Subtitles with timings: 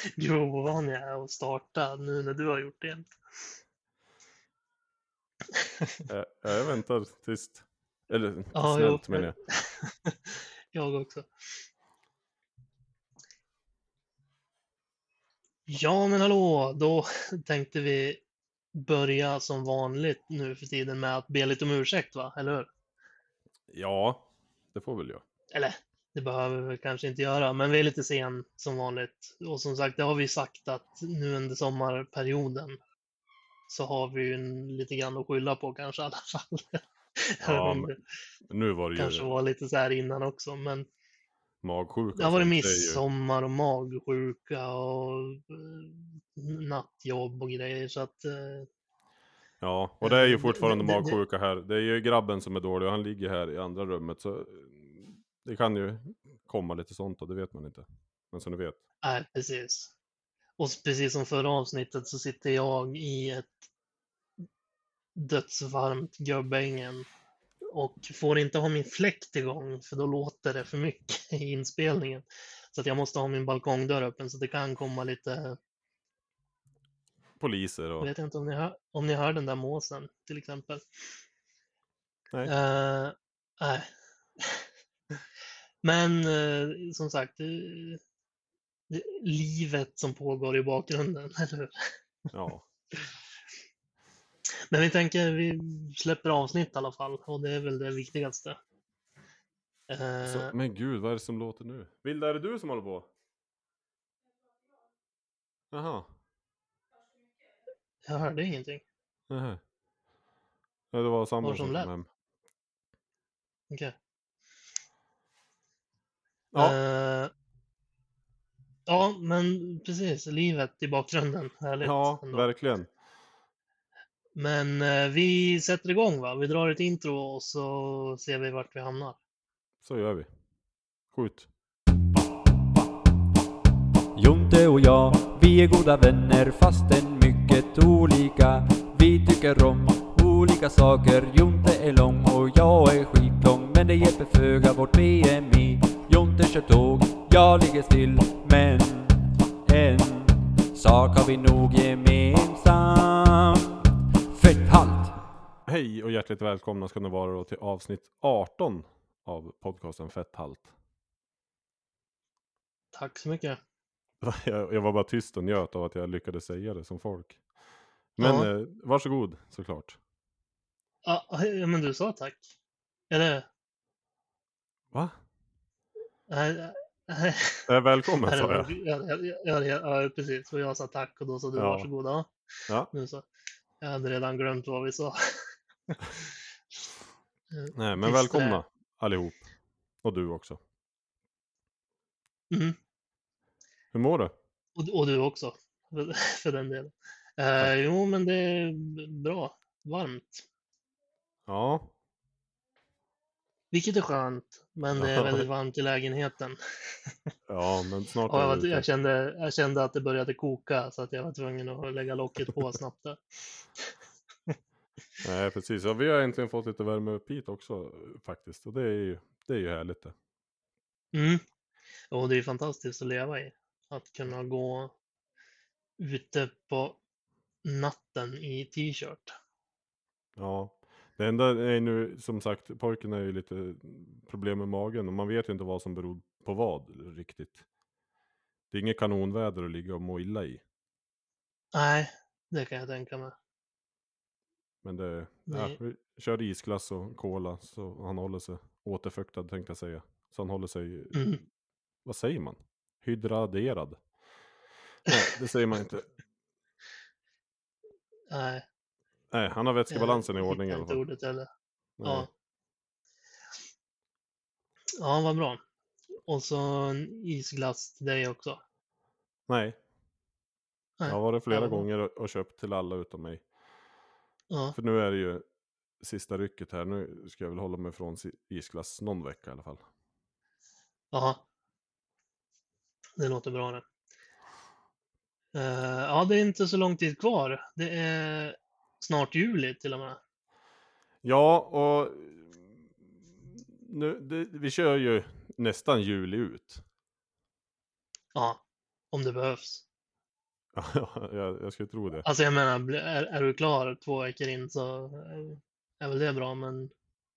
[0.16, 3.04] Gud vad ovan jag är att starta nu när du har gjort det.
[6.08, 7.64] Jag, jag väntar tyst.
[8.12, 9.12] Eller Ja, snällt jo.
[9.12, 9.34] menar jag.
[10.70, 11.24] Jag också.
[15.64, 17.06] Ja, men hallå, då
[17.46, 18.16] tänkte vi
[18.72, 22.34] börja som vanligt nu för tiden med att be lite om ursäkt, va?
[22.36, 22.66] Eller hur?
[23.66, 24.24] Ja,
[24.72, 25.22] det får väl jag.
[25.52, 25.74] Eller,
[26.14, 29.36] det behöver vi kanske inte göra, men vi är lite sen som vanligt.
[29.48, 32.78] Och som sagt, det har vi sagt att nu under sommarperioden
[33.68, 36.58] så har vi ju en, lite grann att skylla på kanske i alla fall.
[37.46, 37.96] Ja, men
[38.50, 40.84] Nu var det ju kanske var lite så här innan också, men
[41.62, 42.16] magsjuka.
[42.16, 48.32] Det har varit midsommar och magsjuka och eh, nattjobb och grejer så att eh,
[49.60, 51.56] Ja, och det är ju Eh, fortfarande det- magsjuka här.
[51.56, 54.20] Det är ju grabben som är dålig och han ligger här i andra rummet.
[54.20, 54.44] Så
[55.44, 55.98] det kan ju
[56.46, 57.86] komma lite sånt och det vet man inte.
[58.32, 58.74] Men som du vet.
[59.04, 59.94] nej, precis.
[60.56, 63.46] Och precis som förra avsnittet så sitter jag i ett
[65.14, 67.04] dödsvarmt gubbängen
[67.72, 72.22] och får inte ha min fläkt igång för då låter det för mycket i inspelningen.
[72.72, 75.56] Så att jag måste ha min balkongdörr öppen så det kan komma lite,
[77.40, 78.06] Poliser jag och...
[78.06, 80.80] vet inte om ni hör, om ni hör den där måsen till exempel.
[82.32, 82.48] Nej.
[82.48, 83.12] Eh,
[83.60, 83.82] nej.
[85.80, 87.46] Men eh, som sagt, eh,
[88.88, 91.70] det, livet som pågår i bakgrunden, eller hur?
[92.22, 92.66] Ja.
[94.70, 95.60] Men vi tänker vi
[95.96, 98.58] släpper avsnitt i alla fall och det är väl det viktigaste.
[99.90, 101.86] Eh, Så, men gud, vad är det som låter nu?
[102.02, 103.06] Vilda, är det du som håller på?
[105.70, 106.04] Jaha.
[108.06, 108.80] jag hörde ingenting.
[109.28, 109.58] Nähä.
[110.90, 112.04] Ja, det var samma Var som kom hem.
[113.70, 113.94] Okej.
[116.50, 117.28] Ja, Eh,
[118.84, 119.44] ja, men
[119.86, 121.50] precis, livet i bakgrunden.
[121.60, 121.86] Härligt.
[121.88, 122.36] ja ändå.
[122.36, 122.86] verkligen.
[124.32, 126.34] Men eh, vi sätter igång va?
[126.34, 129.14] Vi drar ett intro och så ser vi vart vi hamnar.
[129.82, 130.24] Så gör vi.
[131.16, 131.46] Skjut.
[134.16, 138.68] Jonte och jag, vi är goda vänner fastän mycket olika.
[138.98, 139.88] Vi tycker om
[140.24, 141.24] olika saker.
[141.34, 143.72] Jonte är lång och jag är skitlång.
[143.74, 145.69] Men det hjälper föga vårt BMI.
[146.52, 147.00] Kör tåg,
[147.30, 148.18] jag ligger still.
[148.50, 148.80] Men
[149.74, 149.98] en
[150.76, 153.58] sak har vi nog gemensamt.
[154.42, 155.12] Fett halt!
[155.66, 158.82] Hej och hjärtligt välkomna ska ni vara då till avsnitt 18
[159.24, 160.72] av podcasten Fetthalt.
[162.98, 163.58] Tack så mycket.
[164.44, 167.38] Jag, jag var bara tyst och njöt av att jag lyckades säga det som folk.
[168.16, 168.60] Men Ja.
[168.60, 169.98] eh, varsågod såklart.
[171.04, 171.26] Ja,
[171.66, 172.36] men du sa tack.
[173.10, 173.46] Eller?
[174.92, 175.08] Va?
[176.30, 176.72] Nej,
[177.08, 177.34] nej.
[177.68, 178.70] Eh, välkommen det sa jag.
[178.70, 179.02] Ja,
[179.44, 180.52] ja, ja, ja, precis.
[180.52, 181.62] Och jag sa tack och då sa du Ja.
[181.64, 182.24] varsågod.
[182.68, 182.90] Ja.
[182.92, 183.22] Nu så.
[183.78, 185.14] Jag hade redan glömt vad vi sa.
[187.74, 188.64] Nej, men Visst, välkomna eh.
[188.98, 189.32] allihop.
[190.02, 190.58] Och du också.
[192.54, 192.74] Mm.
[193.92, 194.24] Hur mår du?
[194.74, 195.54] Och, och du också,
[195.90, 196.12] för,
[196.42, 196.92] för den delen.
[197.36, 198.72] Eh, jo, men det är
[199.22, 199.58] bra.
[199.82, 200.46] Varmt.
[201.46, 201.90] Ja,
[203.70, 206.56] Vilket är skönt, men det är väldigt varmt i lägenheten.
[207.46, 208.82] ja men snart jag, är jag, ute.
[208.82, 212.54] kände, jag kände att det började koka så att jag var tvungen att lägga locket
[212.54, 213.16] på snabbt där.
[215.26, 215.84] Nej, precis.
[215.84, 217.92] Ja, vi har äntligen fått lite värme upp hit också
[218.24, 218.66] faktiskt.
[218.66, 220.12] Och det är ju, det är ju härligt det.
[221.18, 221.38] Mm.
[222.08, 223.52] Och det är fantastiskt att leva i.
[223.88, 224.90] Att kunna gå
[225.98, 226.96] ute på
[227.64, 229.32] natten i t-shirt.
[230.36, 230.79] Ja,
[231.20, 233.74] det enda är nu som sagt, pojken är ju lite
[234.26, 237.64] problem med magen och man vet ju inte vad som beror på vad riktigt.
[238.70, 240.60] Det är inget kanonväder att ligga och må illa i.
[241.74, 242.10] Nej,
[242.50, 243.30] det kan jag tänka mig.
[244.82, 245.76] Men det, ja, Nej.
[245.80, 250.02] vi kör isglass och cola så han håller sig återfuktad tänkte jag säga.
[250.30, 251.38] Så han håller sig, Mm.
[252.02, 252.56] vad säger man?
[253.00, 253.96] Hydraderad.
[255.06, 256.02] Nej, det säger man inte.
[258.30, 258.66] Nej,
[259.32, 260.96] Nej, han har vätskebalansen i ordning i alla fall.
[260.96, 261.48] ordet heller.
[261.96, 262.08] Nej.
[262.08, 262.28] Ja.
[265.00, 265.58] Ja, vad bra.
[266.24, 268.62] Och så en isglass till dig också.
[269.46, 269.76] Nej,
[271.00, 271.08] Nej.
[271.08, 273.42] jag har varit flera Ja, gånger och, köpt till alla utom mig.
[274.48, 275.42] Ja, För nu är det ju
[276.02, 276.84] sista rycket här.
[276.84, 278.16] Nu ska jag väl hålla mig från
[278.48, 279.78] isglass någon vecka i alla fall.
[281.10, 281.36] Jaha.
[283.16, 283.82] Det låter bra det.
[285.54, 287.60] Eh, ja, det är inte så lång tid kvar.
[287.74, 288.56] Det är
[289.00, 290.16] snart juli till och med.
[291.20, 292.12] Ja, och
[293.88, 295.22] nu, det, vi kör ju
[295.56, 296.82] nästan juli ut.
[298.34, 298.60] Ja,
[299.10, 299.86] om det behövs.
[300.94, 302.22] Ja, jag, jag skulle tro det.
[302.24, 305.10] Alltså jag menar, är, är du klar två veckor in så
[305.98, 306.90] är väl det bra, men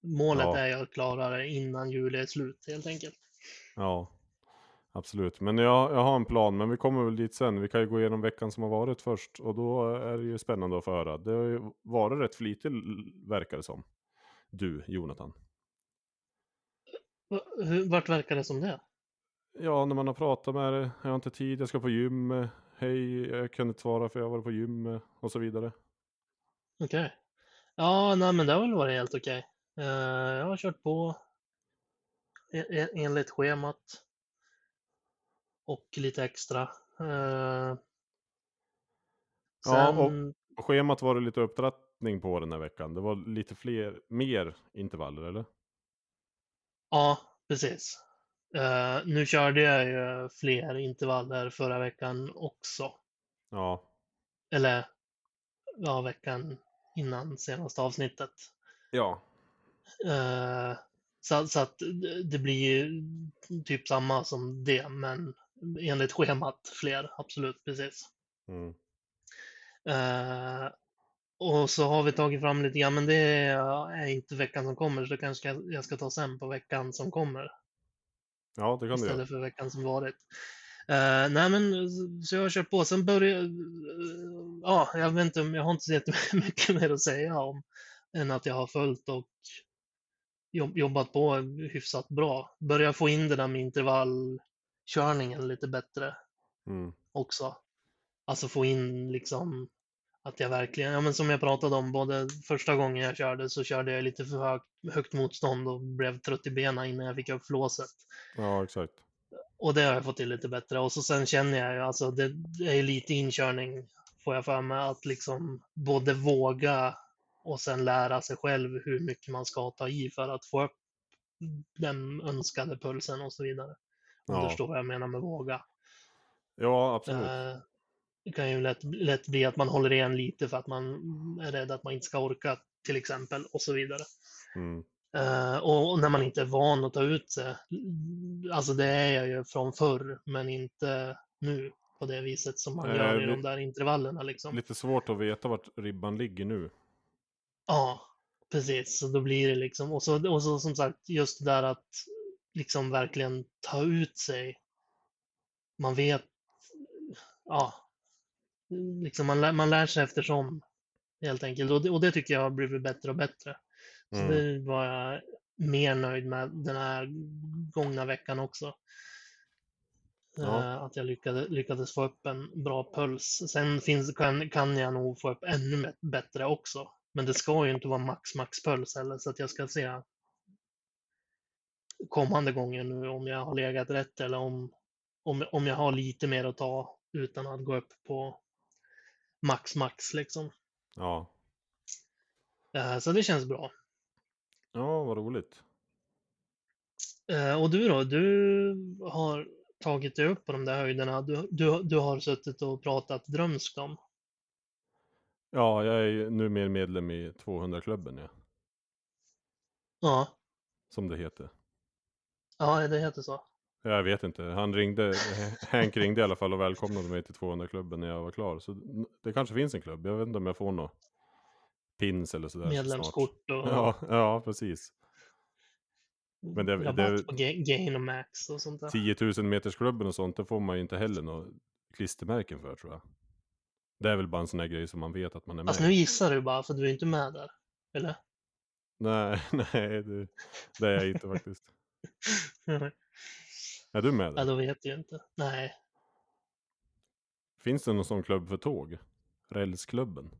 [0.04, 0.57] målet Ja.
[0.57, 3.16] är ju att klara det innan juli är slut helt enkelt.
[3.75, 4.12] Ja,
[4.94, 5.40] absolut.
[5.42, 7.62] Men jag, jag har en plan, men vi kommer väl dit sen.
[7.62, 10.38] Vi kan ju gå igenom veckan som har varit först och då är det ju
[10.38, 11.18] spännande att få höra.
[11.18, 13.84] Det har ju varit rätt flitig l- verkar det som.
[14.50, 15.34] Du, Jonathan.
[17.90, 18.81] Vart verkar det som det?
[19.60, 22.48] Ja, när man har pratat med dig, jag har inte tid, jag ska på gym,
[22.78, 25.72] hej, jag kunde inte svara för jag var på gym och så vidare.
[26.84, 27.13] Okej.
[27.75, 29.45] Ja, nej men det har väl varit helt okej.
[29.78, 29.86] Eh,
[30.38, 31.16] jag har kört på
[32.54, 34.03] e- e- enligt schemat.
[35.65, 36.62] Och lite extra.
[37.00, 37.77] Eh,
[39.65, 42.94] Ja, och- sen, Och schemat var det lite upptrappning på den här veckan.
[42.94, 45.45] Det var lite fler, mer intervaller eller?
[46.89, 47.18] ja,
[47.48, 48.00] precis.
[48.56, 52.92] Eh, nu körde jag ju fler intervaller förra veckan också.
[53.50, 53.83] Ja,
[54.51, 54.86] Eller
[55.77, 56.57] ja, veckan
[56.95, 58.31] innan senaste avsnittet.
[58.92, 59.21] ja,
[60.06, 60.77] Eh,
[61.21, 63.04] så, så att det- det blir ju
[63.66, 65.33] typ samma som det, men
[65.80, 68.10] enligt schemat fler, absolut, precis.
[68.48, 68.74] mm.
[69.89, 70.69] Eh,
[71.39, 75.06] och så har vi tagit fram lite grann, men det är inte veckan som kommer,
[75.06, 77.51] så det kanske jag- jag ska ta sen på veckan som kommer
[78.56, 80.15] ja det kan du istället för veckan som varit.
[80.88, 81.74] Eh, nej men
[82.24, 82.86] så jag har kört på.
[82.86, 83.50] Sen började,
[84.63, 87.63] ja, jag vet inte, jag har inte så jättemycket mer att säga om
[88.18, 89.27] än att jag har följt och
[90.51, 91.36] jobb, jobbat på
[91.74, 92.56] hyfsat bra.
[92.59, 93.62] Börjar få in det där med
[94.88, 96.15] intervallkörningen lite bättre
[96.68, 96.94] Mm.
[97.12, 97.56] också.
[98.25, 99.69] Alltså få in liksom
[100.24, 103.63] att jag verkligen, ja men som jag pratade om, både första gången jag körde så
[103.63, 107.30] körde jag lite för högt, högt motstånd och blev trött i benen innan jag fick
[107.30, 107.89] upp flåset.
[108.38, 108.94] Ja, exakt.
[109.57, 110.80] Och det har jag fått till lite bättre.
[110.80, 113.88] Och så sen känner jag ju, alltså det, det är lite inkörning,
[114.24, 116.97] får jag för mig, att liksom både våga
[117.44, 120.77] och sen lära sig själv hur mycket man ska ta i för att få upp
[121.77, 123.75] den önskade pulsen och så vidare.
[124.28, 125.62] Om du förstår vad jag menar med våga.
[126.56, 127.28] Ja, absolut.
[127.28, 127.58] Eh,
[128.25, 130.84] Det kan ju lätt, lätt bli att man håller igen lite för att man
[131.42, 134.04] är rädd att man inte ska orka till exempel och så vidare.
[134.56, 134.84] Mm.
[135.18, 137.56] Eh, och när man inte är van att ta ut sig,
[138.54, 142.88] alltså det är jag ju från förr, men inte nu på det viset som man
[142.88, 144.56] Nej, gör i de där intervallerna liksom.
[144.56, 146.69] Lite svårt att veta vart ribban ligger nu.
[147.68, 148.02] Ja,
[148.52, 149.00] precis.
[149.00, 151.86] Så då blir det liksom, och så, och så som sagt, just det där att
[152.54, 154.60] liksom verkligen ta ut sig.
[155.78, 156.24] Man vet,
[157.46, 157.74] ja,
[159.04, 160.62] liksom man, lär, man lär sig eftersom
[161.22, 161.72] helt enkelt.
[161.72, 163.58] Och det, och det tycker jag har blivit bättre och bättre.
[164.10, 164.32] Så Mm.
[164.32, 165.22] det var jag
[165.56, 167.08] mer nöjd med den här
[167.72, 168.76] gångna veckan också.
[170.38, 170.60] Ja.
[170.60, 173.42] Eh, Att jag lyckades, lyckades få upp en bra puls.
[173.52, 176.92] Sen finns, kan, kan jag nog få upp ännu bättre också.
[177.14, 180.02] Men det ska ju inte vara max max puls heller, så att jag ska se
[182.10, 184.74] kommande gånger nu om jag har legat rätt eller om,
[185.24, 188.40] om, om jag har lite mer att ta utan att gå upp på
[189.42, 190.52] max max liksom.
[190.96, 191.32] Ja.
[192.74, 193.72] Eh, Så det känns bra.
[194.72, 195.64] ja, vad roligt.
[197.32, 198.04] Eh, Och du då?
[198.04, 199.48] Du har
[199.80, 201.22] tagit dig upp på de där höjderna.
[201.22, 203.98] Du, du, du har suttit och pratat drömskt om.
[205.50, 208.30] Ja, jag är ju numera medlem i 200-klubben, ja.
[210.00, 210.28] Ja,
[210.90, 211.50] Som det heter.
[212.57, 213.42] Ja det heter så.
[213.81, 214.44] Jag vet inte.
[214.44, 215.14] Han ringde,
[215.68, 218.60] Hank ringde i alla fall och välkomnade mig till 200-klubben när jag var klar.
[218.60, 218.76] Så
[219.24, 220.06] det kanske finns en klubb.
[220.06, 220.95] Jag vet inte om jag får något
[222.00, 222.69] pins eller sådär.
[222.69, 224.94] Medlemskort och Ja, ja, precis.
[226.42, 228.90] men det- det- på Ga- Gain och Max och sånt där.
[228.90, 231.48] 10 000 metersklubben och sånt, det får man ju inte heller något
[231.94, 233.02] klistermärken för tror jag.
[234.00, 235.69] Det är väl bara en sån här grej som man vet att man är med
[235.69, 237.52] Alltså nu gissar du bara för du är inte med där.
[237.94, 238.16] Eller?
[239.00, 240.28] Nej, nej, det,
[240.80, 241.64] det är jag inte faktiskt.
[243.92, 244.45] Är du med ja, där?
[244.45, 245.22] då vet jag inte.
[245.36, 245.76] Nej.
[247.64, 248.98] Finns det någon sån klubb för tåg?
[249.50, 250.40] Rälsklubben?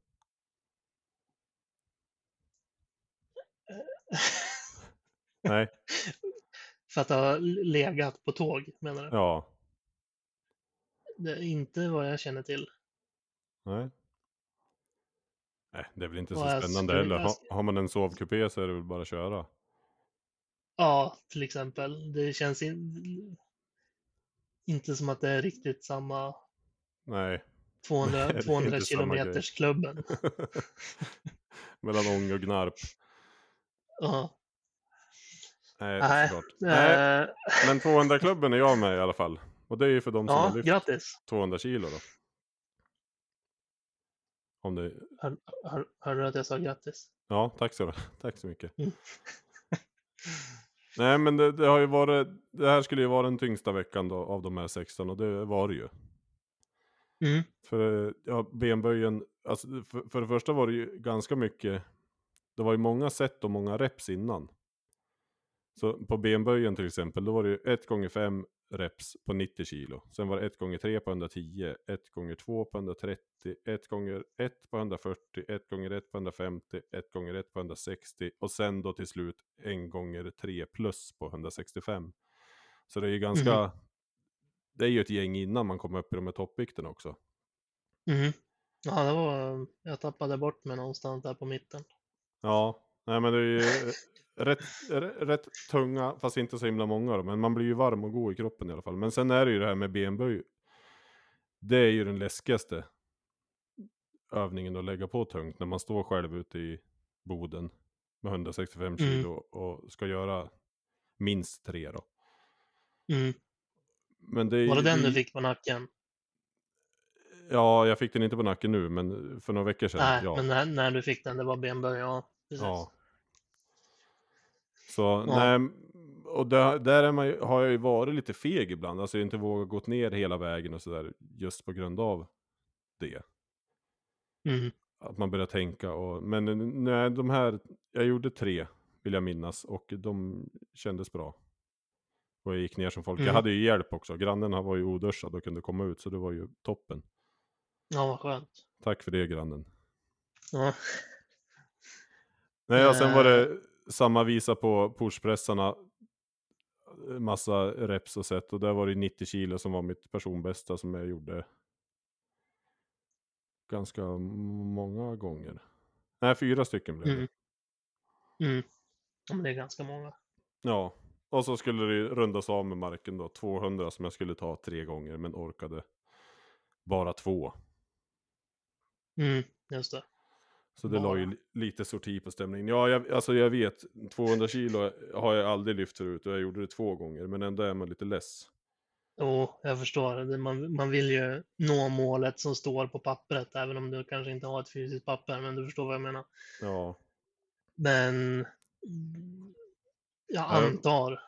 [5.41, 5.67] Nej,
[6.89, 9.10] För att ha legat på tåg menar du?
[9.17, 9.48] ja,
[11.17, 12.70] Det är inte vad jag känner till.
[13.63, 13.89] nej.
[15.72, 17.29] Nej, det är väl inte så spännande heller.
[17.50, 19.46] har man en sovkupé så är det väl bara att köra.
[20.75, 22.13] Ja, till exempel.
[22.13, 23.38] Det känns in...
[24.65, 26.36] inte som att det är riktigt samma
[27.06, 27.44] Nej.
[27.88, 29.24] 200, det är 200 inte samma grej.
[29.24, 30.03] kilometers klubben.
[31.80, 32.74] Mellan Ånge och Gnarp.
[34.00, 34.38] Ja.
[35.80, 36.56] Nej, Nej, såklart.
[36.60, 37.30] Nej, eh,
[37.68, 39.39] men 200-klubben är jag med i alla fall.
[39.68, 41.22] Och det är ju för de som har lyft grattis.
[41.30, 41.98] 200 kilo då.
[44.62, 44.94] Om det...
[45.20, 47.08] Hör, hör, hörde du att jag sa grattis?
[47.27, 48.77] Ja, tack så, tack så mycket.
[48.80, 48.92] Mm.
[50.98, 54.08] Nej, men det, det har ju varit, det här skulle ju vara den tyngsta veckan
[54.08, 55.88] då, av de här 16 och det var det ju.
[57.25, 57.44] Mm.
[57.65, 61.82] För eh, ja, benböjen, alltså, för, för det första var det ju ganska mycket,
[62.58, 64.48] det var ju många set och många reps innan.
[65.80, 69.65] Så på benböjen till exempel, då var det ju 1 gånger 5 reps på 90
[69.65, 70.01] kilo.
[70.12, 74.24] Sen var det 1 gånger 3 på 110, 1 gånger 2 på 130, 1 gånger
[74.38, 78.82] 1 på 140, 1 gånger 1 på 150, 1 gånger 1 på 160 och sen
[78.82, 82.13] då till slut 1 gånger 3 plus på 165.
[82.88, 83.72] Så det är ju ganska,
[84.74, 87.15] det är ju ett gäng innan man kommer upp i de här toppvikterna också.
[88.08, 88.34] Mm.
[88.86, 91.84] Ja, det var, jag tappade bort mig någonstans där på mitten.
[92.42, 93.92] Ja, nej men det är ju
[94.35, 94.59] rätt,
[95.19, 98.33] rätt, tunga, fast inte så himla många då, men man blir ju varm och god
[98.33, 98.95] i kroppen i alla fall.
[98.95, 100.43] Men sen är det ju det här med benböj.
[101.59, 102.85] Det är ju den läskigaste
[104.31, 106.79] övningen att lägga på tungt när man står själv ute i
[107.23, 107.69] Boden
[108.21, 110.49] med 165 kilo och ska göra
[111.17, 112.05] minst tre då.
[113.13, 113.33] Mm.
[114.19, 115.87] Men det är, Var det den ju- du fick på nacken?
[117.49, 119.99] Ja, jag fick den inte på nacken nu, men för några veckor sedan.
[120.01, 120.35] Nej, ja.
[120.35, 122.29] men när, när du fick den, det var benböj, ja.
[122.49, 122.63] Precis.
[122.63, 122.91] Ja.
[124.89, 125.69] Så, nej,
[126.25, 129.69] och där, där är man, har jag ju varit lite feg ibland, alltså inte vågat
[129.69, 132.25] gå ner hela vägen och sådär, just på grund av
[132.99, 133.21] det.
[134.49, 134.71] Mm.
[134.99, 136.45] Att man börjar tänka och, men
[136.83, 137.59] nej, de här,
[137.91, 138.67] jag gjorde tre,
[139.03, 141.35] vill jag minnas, och de kändes bra.
[142.43, 143.35] Och jag gick ner som folk, jag Mm.
[143.35, 146.31] hade ju hjälp också, grannen var ju oduschad och kunde komma ut, så det var
[146.31, 147.03] ju toppen.
[147.87, 148.49] Ja, vad skönt.
[148.83, 149.65] Tack för det grannen.
[150.51, 150.73] Ja.
[152.67, 153.31] Nej, och sen var Eh.
[153.37, 155.75] det samma visa på pushpressarna.
[157.19, 160.93] Massa reps och set och där var det 90 kilo som var mitt personbästa som
[160.93, 161.45] jag gjorde
[163.69, 165.61] ganska många gånger.
[166.21, 167.27] Nej, fyra stycken blev det.
[168.41, 168.53] Mm.
[168.53, 168.63] Mm.
[169.29, 170.13] Men det är ganska många.
[170.61, 170.95] Ja,
[171.29, 174.85] och så skulle det rundas av med marken då, 200 som jag skulle ta tre
[174.85, 175.83] gånger men orkade
[176.83, 177.53] bara två.
[179.17, 180.03] Mm, just det.
[180.82, 181.20] Så det la Bara.
[181.20, 182.68] ju li- lite sorti på stämningen.
[182.68, 183.84] Ja, jag, alltså jag vet,
[184.15, 187.63] 200 kilo har jag aldrig lyft förut och jag gjorde det två gånger, men ändå
[187.63, 188.48] är man lite less.
[189.18, 190.38] Jo, jag förstår.
[190.38, 194.48] Man, man vill ju nå målet som står på pappret, även om du kanske inte
[194.48, 196.24] har ett fysiskt papper, men du förstår vad jag menar.
[196.62, 197.00] Ja,
[197.75, 198.39] Men
[200.27, 200.46] jag Ja.
[200.46, 201.20] antar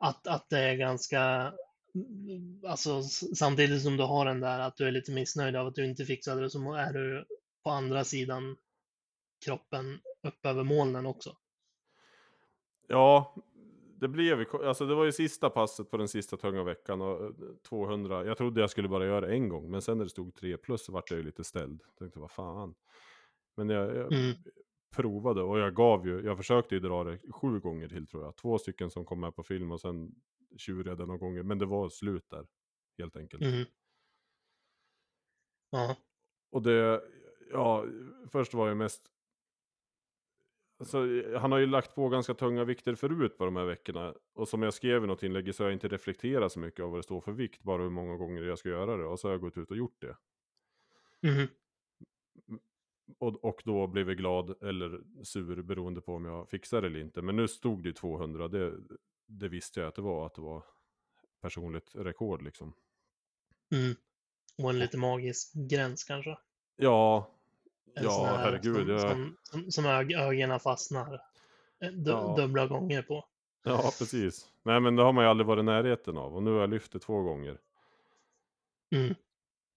[0.00, 1.52] att, att det är ganska,
[2.66, 3.02] alltså
[3.34, 6.04] samtidigt som du har den där att du är lite missnöjd av att du inte
[6.04, 7.24] fixade det, så är du
[7.64, 8.56] på andra sidan
[9.44, 11.36] kroppen upp över molnen också.
[12.88, 13.34] ja
[14.00, 17.30] det blev alltså det var ju sista passet på den sista tunga veckan och eh,
[17.68, 20.34] 200, jag trodde jag skulle bara göra det en gång, men sen när det stod
[20.34, 21.82] 3 plus så vart jag ju lite ställd.
[21.98, 22.74] Tänkte vad fan.
[23.56, 24.34] Men jag, jag Mm.
[24.96, 28.36] provade och jag gav ju, jag försökte ju dra det sju gånger till tror jag.
[28.36, 30.14] Två stycken som kom med på film och sen
[30.56, 32.46] tjurade jag några gånger, men det var slut där.
[32.98, 33.42] Helt enkelt.
[33.42, 33.64] Mm.
[35.70, 35.96] Ja,
[36.50, 37.02] Och det,
[37.52, 37.84] ja,
[38.32, 39.02] först var jag mest...
[40.80, 40.98] Alltså,
[41.38, 44.14] han har ju lagt på ganska tunga vikter förut på de här veckorna.
[44.34, 46.90] Och som jag skrev i något inlägg så har jag inte reflekterat så mycket av
[46.90, 49.04] vad det står för vikt, bara hur många gånger jag ska göra det.
[49.04, 50.16] Och så har jag gått ut och gjort det.
[51.28, 51.48] Mhm.
[53.18, 57.22] Och, och då blev jag glad eller sur beroende på om jag fixar eller inte.
[57.22, 58.74] Men nu stod det ju 200, det,
[59.26, 60.64] det visste jag att det var, att det var
[61.40, 62.72] personligt rekord liksom.
[63.72, 63.96] Mm.
[64.62, 66.38] Och en lite magisk gräns kanske.
[66.76, 67.37] Ja,
[68.02, 68.74] ja här herregud.
[68.74, 71.14] Som, jag, som, som, som ög, ögonen fastnar
[71.82, 72.34] eh, du, Ja.
[72.38, 73.24] dubbla gånger på.
[73.62, 74.48] Ja, precis.
[74.62, 76.36] Nej, men det har man ju aldrig varit i närheten av.
[76.36, 77.58] Och nu har jag lyft det två gånger.
[78.94, 79.14] Mm.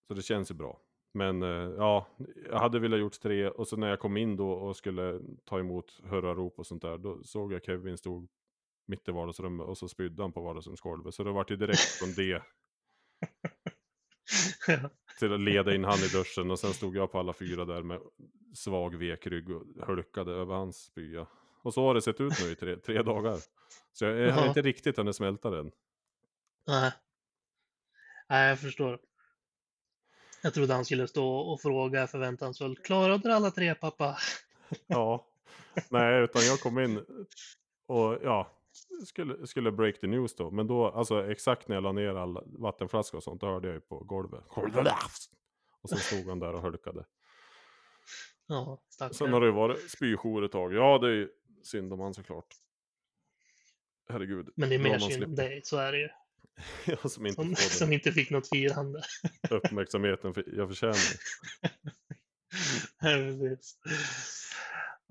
[0.07, 0.79] Så det känns ju bra.
[1.13, 2.07] Men eh, ja,
[2.49, 3.49] jag hade velat gjort tre.
[3.49, 6.97] Och så när jag kom in då och skulle ta emot hurrarop och sånt där.
[6.97, 8.27] Då såg jag Kevin stod
[8.87, 11.13] mitt i vardagsrummet och så spydde han på vardagsrumsgolvet.
[11.13, 12.43] Så det vart ju direkt från det
[15.19, 16.51] till att leda in han i duschen.
[16.51, 17.99] Och sen stod jag på alla fyra där med
[18.55, 21.27] svag vekrygg och hulkade över hans spya.
[21.61, 23.37] Och så har det sett ut nu i tre, tre dagar.
[23.93, 25.71] Så jag, jag har inte riktigt hunnit smälta den.
[26.67, 26.91] Nej.
[28.29, 28.99] Nej, jag förstår.
[30.41, 32.85] Jag trodde han skulle stå och fråga förväntansfullt.
[32.85, 34.17] Klarade du alla tre pappa?
[34.87, 35.27] Ja,
[35.89, 37.05] nej, utan jag kom in
[37.87, 38.47] och ja,
[39.07, 40.51] skulle, skulle break the news då.
[40.51, 43.75] Men då, alltså exakt när jag la ner alla vattenflaskor och sånt, då hörde jag
[43.75, 44.43] ju på golvet.
[45.81, 47.05] Och så stod han där och hulkade.
[48.47, 50.73] Ja, Sen har det ju varit spyjour ett tag.
[50.73, 51.29] Ja, det är ju
[51.63, 52.55] synd om han såklart.
[54.09, 54.49] Herregud.
[54.55, 56.09] Men det är mer synd om dig, så är det ju.
[56.85, 59.01] Jag som inte Som, som inte fick något firande.
[59.49, 60.95] uppmärksamheten för- jag förtjänar.
[62.99, 63.77] Precis.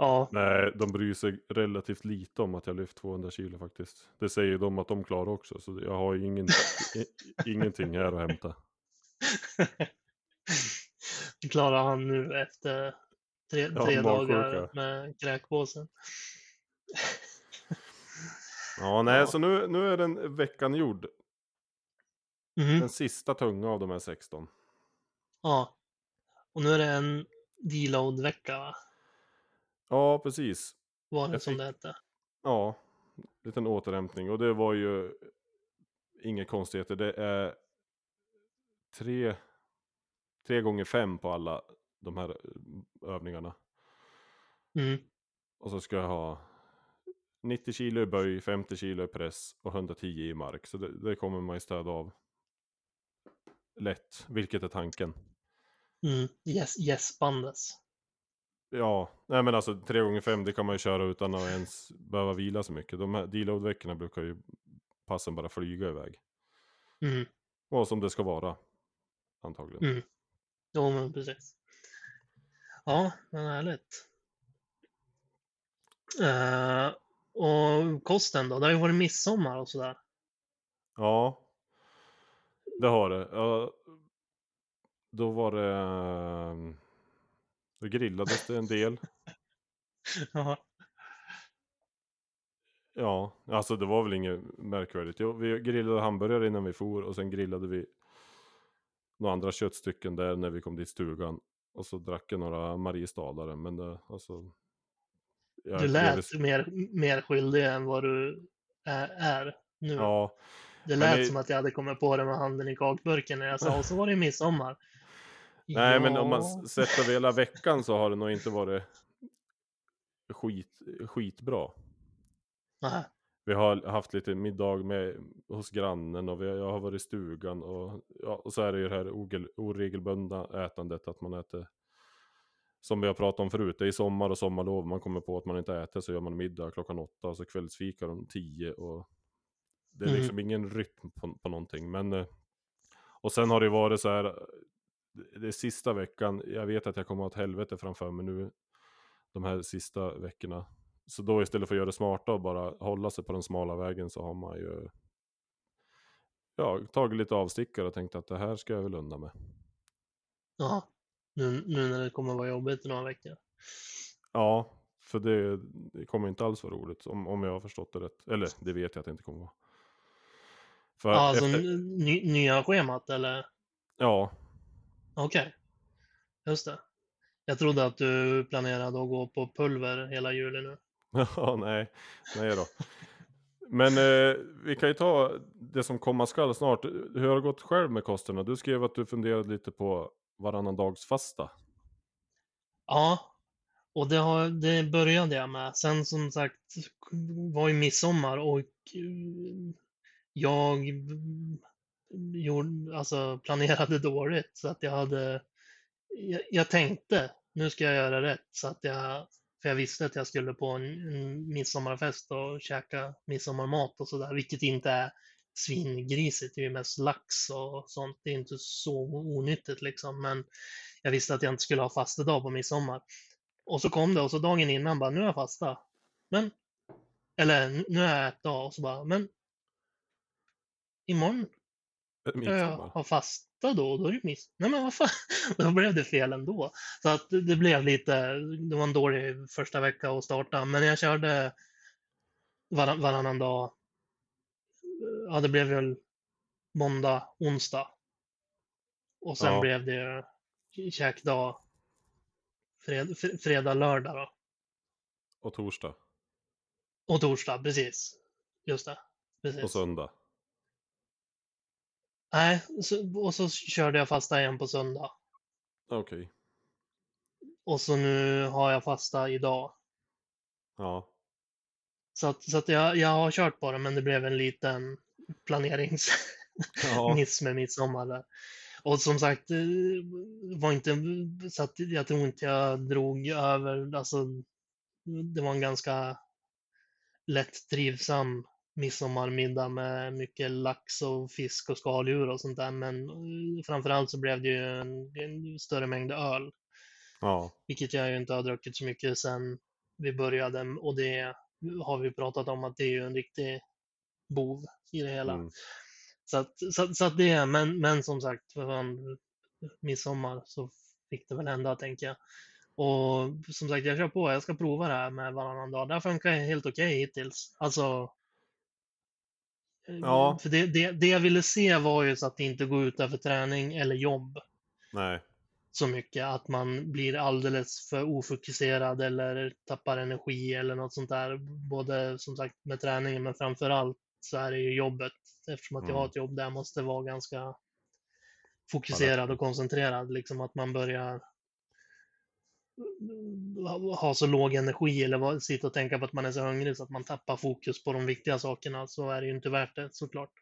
[0.00, 4.09] Ja, Nej, de bryr sig relativt lite om att jag lyft 200 kilo faktiskt.
[4.19, 6.47] Det säger de att de klarar också, så jag har ingen,
[6.95, 7.07] i,
[7.50, 8.57] ingenting här att hämta.
[11.50, 12.95] klarar han nu efter
[13.50, 14.71] tre, Ja, tre dagar magsjuka.
[14.75, 15.88] med kräkpåsen.
[18.80, 19.26] Ja, nej, Ja.
[19.26, 21.07] så nu, nu är den veckan gjord.
[22.57, 22.80] Mhm.
[22.80, 24.47] Den sista tunga av de här 16.
[25.42, 25.76] Ja.
[26.52, 27.26] Och nu är det en
[27.59, 28.75] deload-vecka, va?
[29.90, 30.75] Ja, precis.
[31.09, 31.97] Var det som det hette?
[32.42, 32.82] Ja,
[33.44, 34.30] liten återhämtning.
[34.30, 35.12] Och det var ju
[36.23, 36.97] inga konstigheter.
[36.97, 37.54] Det är
[38.99, 39.35] tre,
[40.47, 41.62] tre gånger fem på alla
[42.00, 42.37] de här
[43.02, 43.54] övningarna.
[44.75, 44.99] Mm.
[45.59, 46.40] Och så ska jag ha
[47.42, 50.66] 90 kilo i böj, 50 kilo i press och 110 i mark.
[50.66, 52.12] Så det, det kommer man ju stöd av
[53.80, 55.14] lätt, vilket är tanken.
[56.02, 56.28] Mm.
[56.44, 57.70] Yes, gäspandes.
[58.72, 61.92] Ja, nej men alltså 3 gånger 5 det kan man ju köra utan att ens
[61.98, 62.98] behöva vila så mycket.
[62.98, 64.36] De här deload-veckorna brukar ju
[65.06, 66.18] passen bara flyga iväg.
[67.00, 67.26] Mm.
[67.68, 68.56] Och som det ska vara.
[69.42, 69.90] Antagligen.
[69.90, 70.02] Mm.
[70.72, 71.56] Jo, men precis.
[72.84, 74.08] Ja, men härligt.
[76.22, 76.94] Eh,
[77.34, 78.58] och kosten då?
[78.58, 79.98] Det har ju varit midsommar och sådär.
[80.96, 81.40] Ja,
[82.80, 83.28] det har det.
[83.32, 83.72] Ja,
[85.10, 85.74] då var det...
[85.74, 86.76] ehm,
[87.80, 88.96] Då grillades det en del.
[90.32, 90.56] Ja.
[92.94, 95.20] Ja, alltså det var väl inget märkvärdigt.
[95.20, 97.87] Jo, vi grillade hamburgare innan vi for och sen grillade vi
[99.18, 101.40] några andra köttstycken där när vi kom dit stugan.
[101.75, 104.50] Och så drack jag några Mariestadare, men det, alltså...
[105.64, 108.49] Du lät mer, mer skyldig än vad du
[108.84, 109.94] är, är nu.
[109.94, 110.32] Ja,
[110.87, 113.46] det lät det- som att jag hade kommit på det med handen i kakburken när
[113.46, 114.76] jag sa och så var det midsommar.
[115.74, 116.64] Nej men om man Ja.
[116.68, 118.82] sett över hela veckan så har det nog inte varit
[120.32, 121.68] skit, skitbra.
[122.82, 123.04] Nej.
[123.45, 125.16] Vi har haft lite middag med,
[125.49, 128.78] hos grannen och vi, jag har varit i stugan och, ja, och så är det
[128.78, 129.10] ju det här
[129.56, 131.66] oregelbundna ätandet att man äter
[132.80, 135.45] som vi har pratat om förut, det är sommar och sommarlov, man kommer på att
[135.45, 139.08] man inte äter så gör man middag klockan åtta och så kvällsfika om tio och
[139.90, 140.21] det är Mm.
[140.21, 142.26] liksom ingen rytm på, på någonting men eh,
[143.23, 144.47] och sen har det varit så här
[145.12, 148.26] det- är sista veckan, jag vet att jag kommer att ha ett helvete framför mig
[148.26, 148.50] nu
[149.32, 150.66] de här sista veckorna
[151.06, 153.76] så då istället för att göra det smarta och bara hålla sig på den smala
[153.76, 154.88] vägen så har man ju
[156.56, 159.30] ja, tagit lite avstickare och tänkt att det här ska jag väl undan med.
[160.56, 160.88] Ja.
[161.34, 163.36] Nu, nu när det kommer vara jobbigt i några veckor.
[164.32, 165.56] Ja, för det,
[165.99, 168.28] det kommer inte alls vara roligt om, om jag har förstått det rätt.
[168.28, 169.52] Eller det vet jag att det inte kommer vara.
[171.02, 173.46] För alltså efter, nya schemat eller?
[173.96, 174.32] ja,
[175.25, 175.54] Okej.
[176.47, 176.78] Just det.
[177.45, 180.76] Jag trodde att du planerade att gå på pulver hela juli nu.
[181.37, 181.91] ja, nej,
[182.37, 182.67] nej då.
[183.69, 186.85] Men eh, vi kan ju ta det som komma skall snart.
[186.85, 188.43] Hur har det gått själv med kosterna?
[188.43, 191.50] Du skrev att du funderade lite på varannan dags fasta.
[192.87, 193.19] Ja,
[193.93, 195.76] och det, har, det började jag med.
[195.76, 196.54] Sen som sagt
[197.52, 199.75] var ju midsommar och eh,
[200.33, 200.78] jag
[202.34, 205.42] gjorde, alltså, planerade dåligt så att jag hade,
[206.08, 209.26] jag, jag tänkte nu ska jag göra rätt så att jag,
[209.62, 214.34] för jag visste att jag skulle på en, en midsommarfest och käka midsommarmat och sådär,
[214.34, 215.12] vilket inte är
[215.54, 220.44] svingrisigt, det är ju mest lax och sånt, det är inte så onyttigt liksom, men
[221.02, 223.02] jag visste att jag inte skulle ha fastedag på midsommar.
[223.64, 225.78] Och så kom det och så dagen innan bara, nu är jag fasta.
[226.30, 226.50] Men,
[227.36, 229.28] eller nu är jag ett dag och så bara, men
[231.06, 231.46] imorgon
[232.35, 232.89] Midsommar.
[232.89, 234.50] ha fasta då och då är det miss.
[234.56, 235.09] Nej men vad fan,
[235.59, 236.73] då blev det fel ändå.
[237.02, 238.33] Så att det blev lite,
[238.71, 241.52] det var en dålig första vecka att starta, men jag körde
[242.69, 243.73] varann, varannan dag.
[245.28, 245.97] Ja, det blev väl
[246.75, 247.89] måndag, onsdag.
[249.21, 249.61] Och sen Ja.
[249.61, 250.26] blev det
[250.93, 251.61] käkdag
[252.80, 254.33] fred, fr- fredag, lördag då.
[255.41, 255.95] Och torsdag.
[257.06, 258.17] Och torsdag, precis.
[258.65, 258.99] Just det.
[259.43, 259.65] Precis.
[259.65, 260.11] Och söndag.
[262.32, 265.10] Nej, så, och så körde jag fasta igen på söndag.
[265.88, 266.32] Okej.
[267.64, 269.73] Och så nu har jag fasta idag.
[270.76, 271.08] Ja.
[272.12, 274.97] Så att, så att jag, jag har kört på det, men det blev en liten
[275.47, 276.10] planeringsmiss
[276.82, 277.16] Ja.
[277.43, 278.25] med midsommar där.
[278.82, 279.56] Och som sagt, eh,
[280.56, 280.97] var inte,
[281.50, 284.26] så att jag tror inte jag drog över, alltså
[285.34, 286.19] det var en ganska
[287.26, 288.47] lätt trivsam
[288.80, 292.71] midsommarmiddag med mycket lax och fisk och skaldjur och sånt där.
[292.71, 296.52] Men eh, framförallt så blev det ju en, en större mängd öl.
[297.21, 297.52] Ja.
[297.66, 299.58] Vilket jag ju inte har druckit så mycket sen
[299.97, 301.34] vi började och det
[301.84, 303.60] har vi pratat om att det är ju en riktig
[304.28, 305.32] bov i det hela.
[305.32, 305.50] Mm.
[306.25, 309.19] Så, att, så, så att det är, men, men som sagt, för fan,
[309.80, 310.71] midsommar så
[311.10, 312.16] fick det väl hända tänker jag.
[312.75, 315.88] Och som sagt, jag kör på, jag ska prova det här med varannan dag.
[315.88, 317.56] Det här funkar helt okej hittills.
[317.58, 318.12] Alltså,
[320.02, 320.38] Ja.
[320.42, 323.00] för det, det, det jag ville se var ju så att det inte går ut
[323.00, 324.38] över träning eller jobb
[324.92, 325.20] Nej.
[325.72, 331.36] så mycket att man blir alldeles för ofokuserad eller tappar energi eller något sånt där.
[331.70, 335.12] Både som sagt med träningen men framför allt så är det ju jobbet
[335.48, 336.10] eftersom att jag har Mm.
[336.10, 337.54] ett jobb där jag måste vara ganska
[338.72, 340.12] fokuserad och koncentrerad.
[340.12, 341.20] Liksom att man börjar
[344.00, 346.82] ha- så låg energi eller sitta och tänka på att man är så hungrig så
[346.82, 349.88] att man tappar fokus på de viktiga sakerna så är det ju inte värt det
[349.93, 350.32] såklart.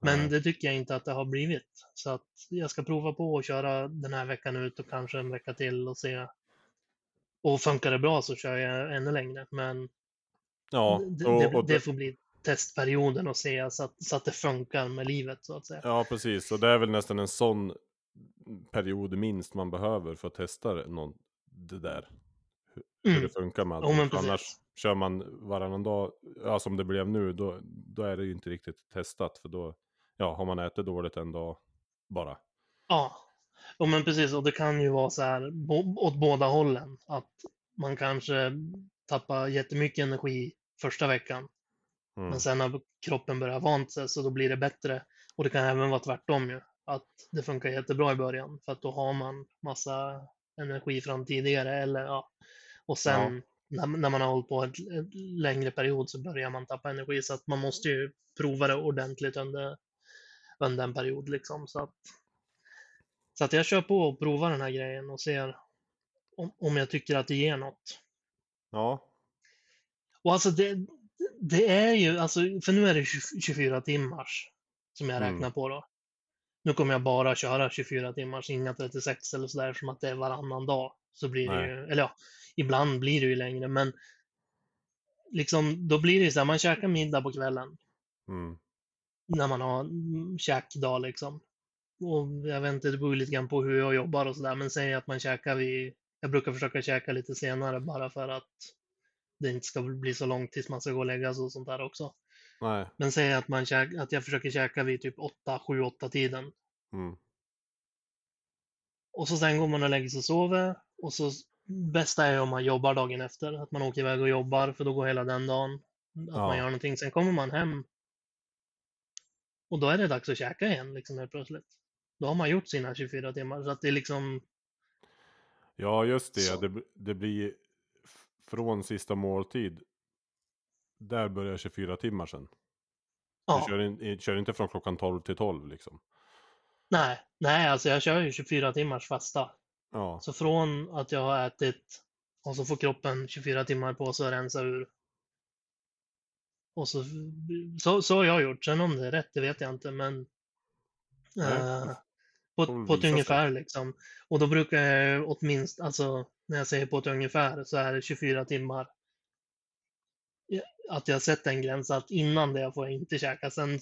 [0.00, 0.28] Men Nej.
[0.28, 1.86] det tycker jag inte att det har blivit.
[1.94, 5.30] Så att jag ska prova på att köra den här veckan ut och kanske en
[5.30, 6.26] vecka till och se.
[7.42, 9.46] Och funkar det bra så kör jag ännu längre.
[9.50, 9.88] Men
[10.70, 14.24] Ja, det, och, det, och, det får bli testperioden och se så att, så att
[14.24, 15.80] det funkar med livet så att säga.
[15.84, 16.52] ja, precis.
[16.52, 17.72] Och det är väl nästan en sån
[18.70, 21.14] period minst man behöver för att testa det, någon,
[21.56, 22.08] det där.
[22.74, 23.22] Hur, Mm.
[23.22, 24.42] det funkar med men För Annars
[24.76, 26.12] kör man varannan dag,
[26.44, 29.38] ja, som det blev nu, då, då är det ju inte riktigt testat.
[29.38, 29.74] För då
[30.16, 31.56] ja, har man ätit dåligt en dag
[32.08, 32.38] bara.
[32.88, 33.16] Ja,
[33.78, 34.32] jo, men precis.
[34.32, 35.46] Och det kan ju vara så här
[35.98, 36.98] åt båda hållen.
[37.06, 37.30] Att
[37.76, 38.52] man kanske
[39.06, 41.48] tappar jättemycket energi första veckan.
[42.16, 42.30] Mm.
[42.30, 45.04] Men sen när kroppen börjar vant sig så då blir det bättre.
[45.36, 46.60] Och det kan även vara tvärtom ju.
[46.84, 48.60] Att det funkar jättebra i början.
[48.64, 51.82] För att då har man massa energi från tidigare.
[51.82, 52.30] Eller, ja.
[52.86, 54.74] Och sen när, när man har hållit på ett
[55.14, 57.22] längre period så börjar man tappa energi.
[57.22, 59.76] Så att man måste ju prova det ordentligt under,
[60.58, 61.28] under en period.
[61.28, 61.68] Liksom.
[61.68, 61.94] Så, att,
[63.38, 65.56] så att jag kör på och provar den här grejen och ser
[66.36, 68.00] om, om jag tycker att det ger något.
[68.70, 69.08] Ja,
[70.22, 70.86] Och alltså det,
[71.40, 74.50] det är ju, alltså, för nu är det 20 24 timmars
[74.92, 75.34] som jag Mm.
[75.34, 75.84] räknar på då.
[76.66, 80.14] Nu kommer jag bara köra 24 timmars, inga 36 eller sådär, som att det är
[80.14, 80.92] varannan dag.
[81.12, 82.16] Så blir det ju, eller ja,
[82.56, 83.92] ibland blir det ju längre, men
[85.30, 87.76] liksom, då blir det ju så här, man käkar middag på kvällen
[88.28, 88.58] mm.
[89.26, 91.40] när man har mm, käkdag liksom.
[92.00, 94.70] Och jag vet inte, det beror lite grann på hur jag jobbar och sådär, men
[94.70, 98.52] säg att man käkar vid, jag brukar försöka käka lite senare bara för att
[99.38, 101.68] det inte ska bli så långt tills man ska gå och lägga sig och sånt
[101.68, 102.14] där också.
[102.60, 102.86] Nej.
[102.96, 106.52] Men säg att, man käk, att jag försöker käka vid typ 8, 7, 8 tiden.
[106.92, 107.16] Mm.
[109.12, 110.74] Och så sen går man och lägger sig och sover.
[110.98, 111.30] Och så
[111.68, 113.62] bästa är om man jobbar dagen efter.
[113.62, 115.74] Att man åker iväg och jobbar för då går hela den dagen.
[115.74, 116.46] Att Ja.
[116.46, 116.96] man gör någonting.
[116.96, 117.84] Sen kommer man hem.
[119.68, 121.66] Och då är det dags att käka igen liksom helt plötsligt.
[122.18, 123.64] Då har man gjort sina 24 timmar.
[123.64, 124.40] Så att det är liksom,
[125.76, 126.40] Ja, just det.
[126.40, 126.60] Så.
[126.60, 127.54] Det, det blir
[128.46, 129.82] från sista måltid.
[130.98, 132.42] Där börjar 24 timmar sen.
[132.42, 132.48] Du
[133.46, 133.66] ja.
[133.68, 136.00] kör, in, kör inte från klockan 12 till 12 liksom.
[136.88, 139.50] Nej, nej, alltså jag kör ju 24 timmars fasta.
[139.90, 142.02] Ja, Så från att jag har ätit
[142.44, 144.88] och så får kroppen 24 timmar på sig att rensa ur.
[146.74, 147.04] Och så,
[147.82, 148.64] så, så har jag gjort.
[148.64, 150.26] Sen om det är rätt, det vet jag inte, men
[152.56, 153.94] får på, på ett ungefär liksom.
[154.28, 158.02] Och då brukar jag åtminstone, alltså när jag säger på ett ungefär så är det
[158.02, 158.88] 24 timmar.
[160.90, 163.50] Att jag sätter en gräns att innan det får jag inte käka.
[163.50, 163.80] Sen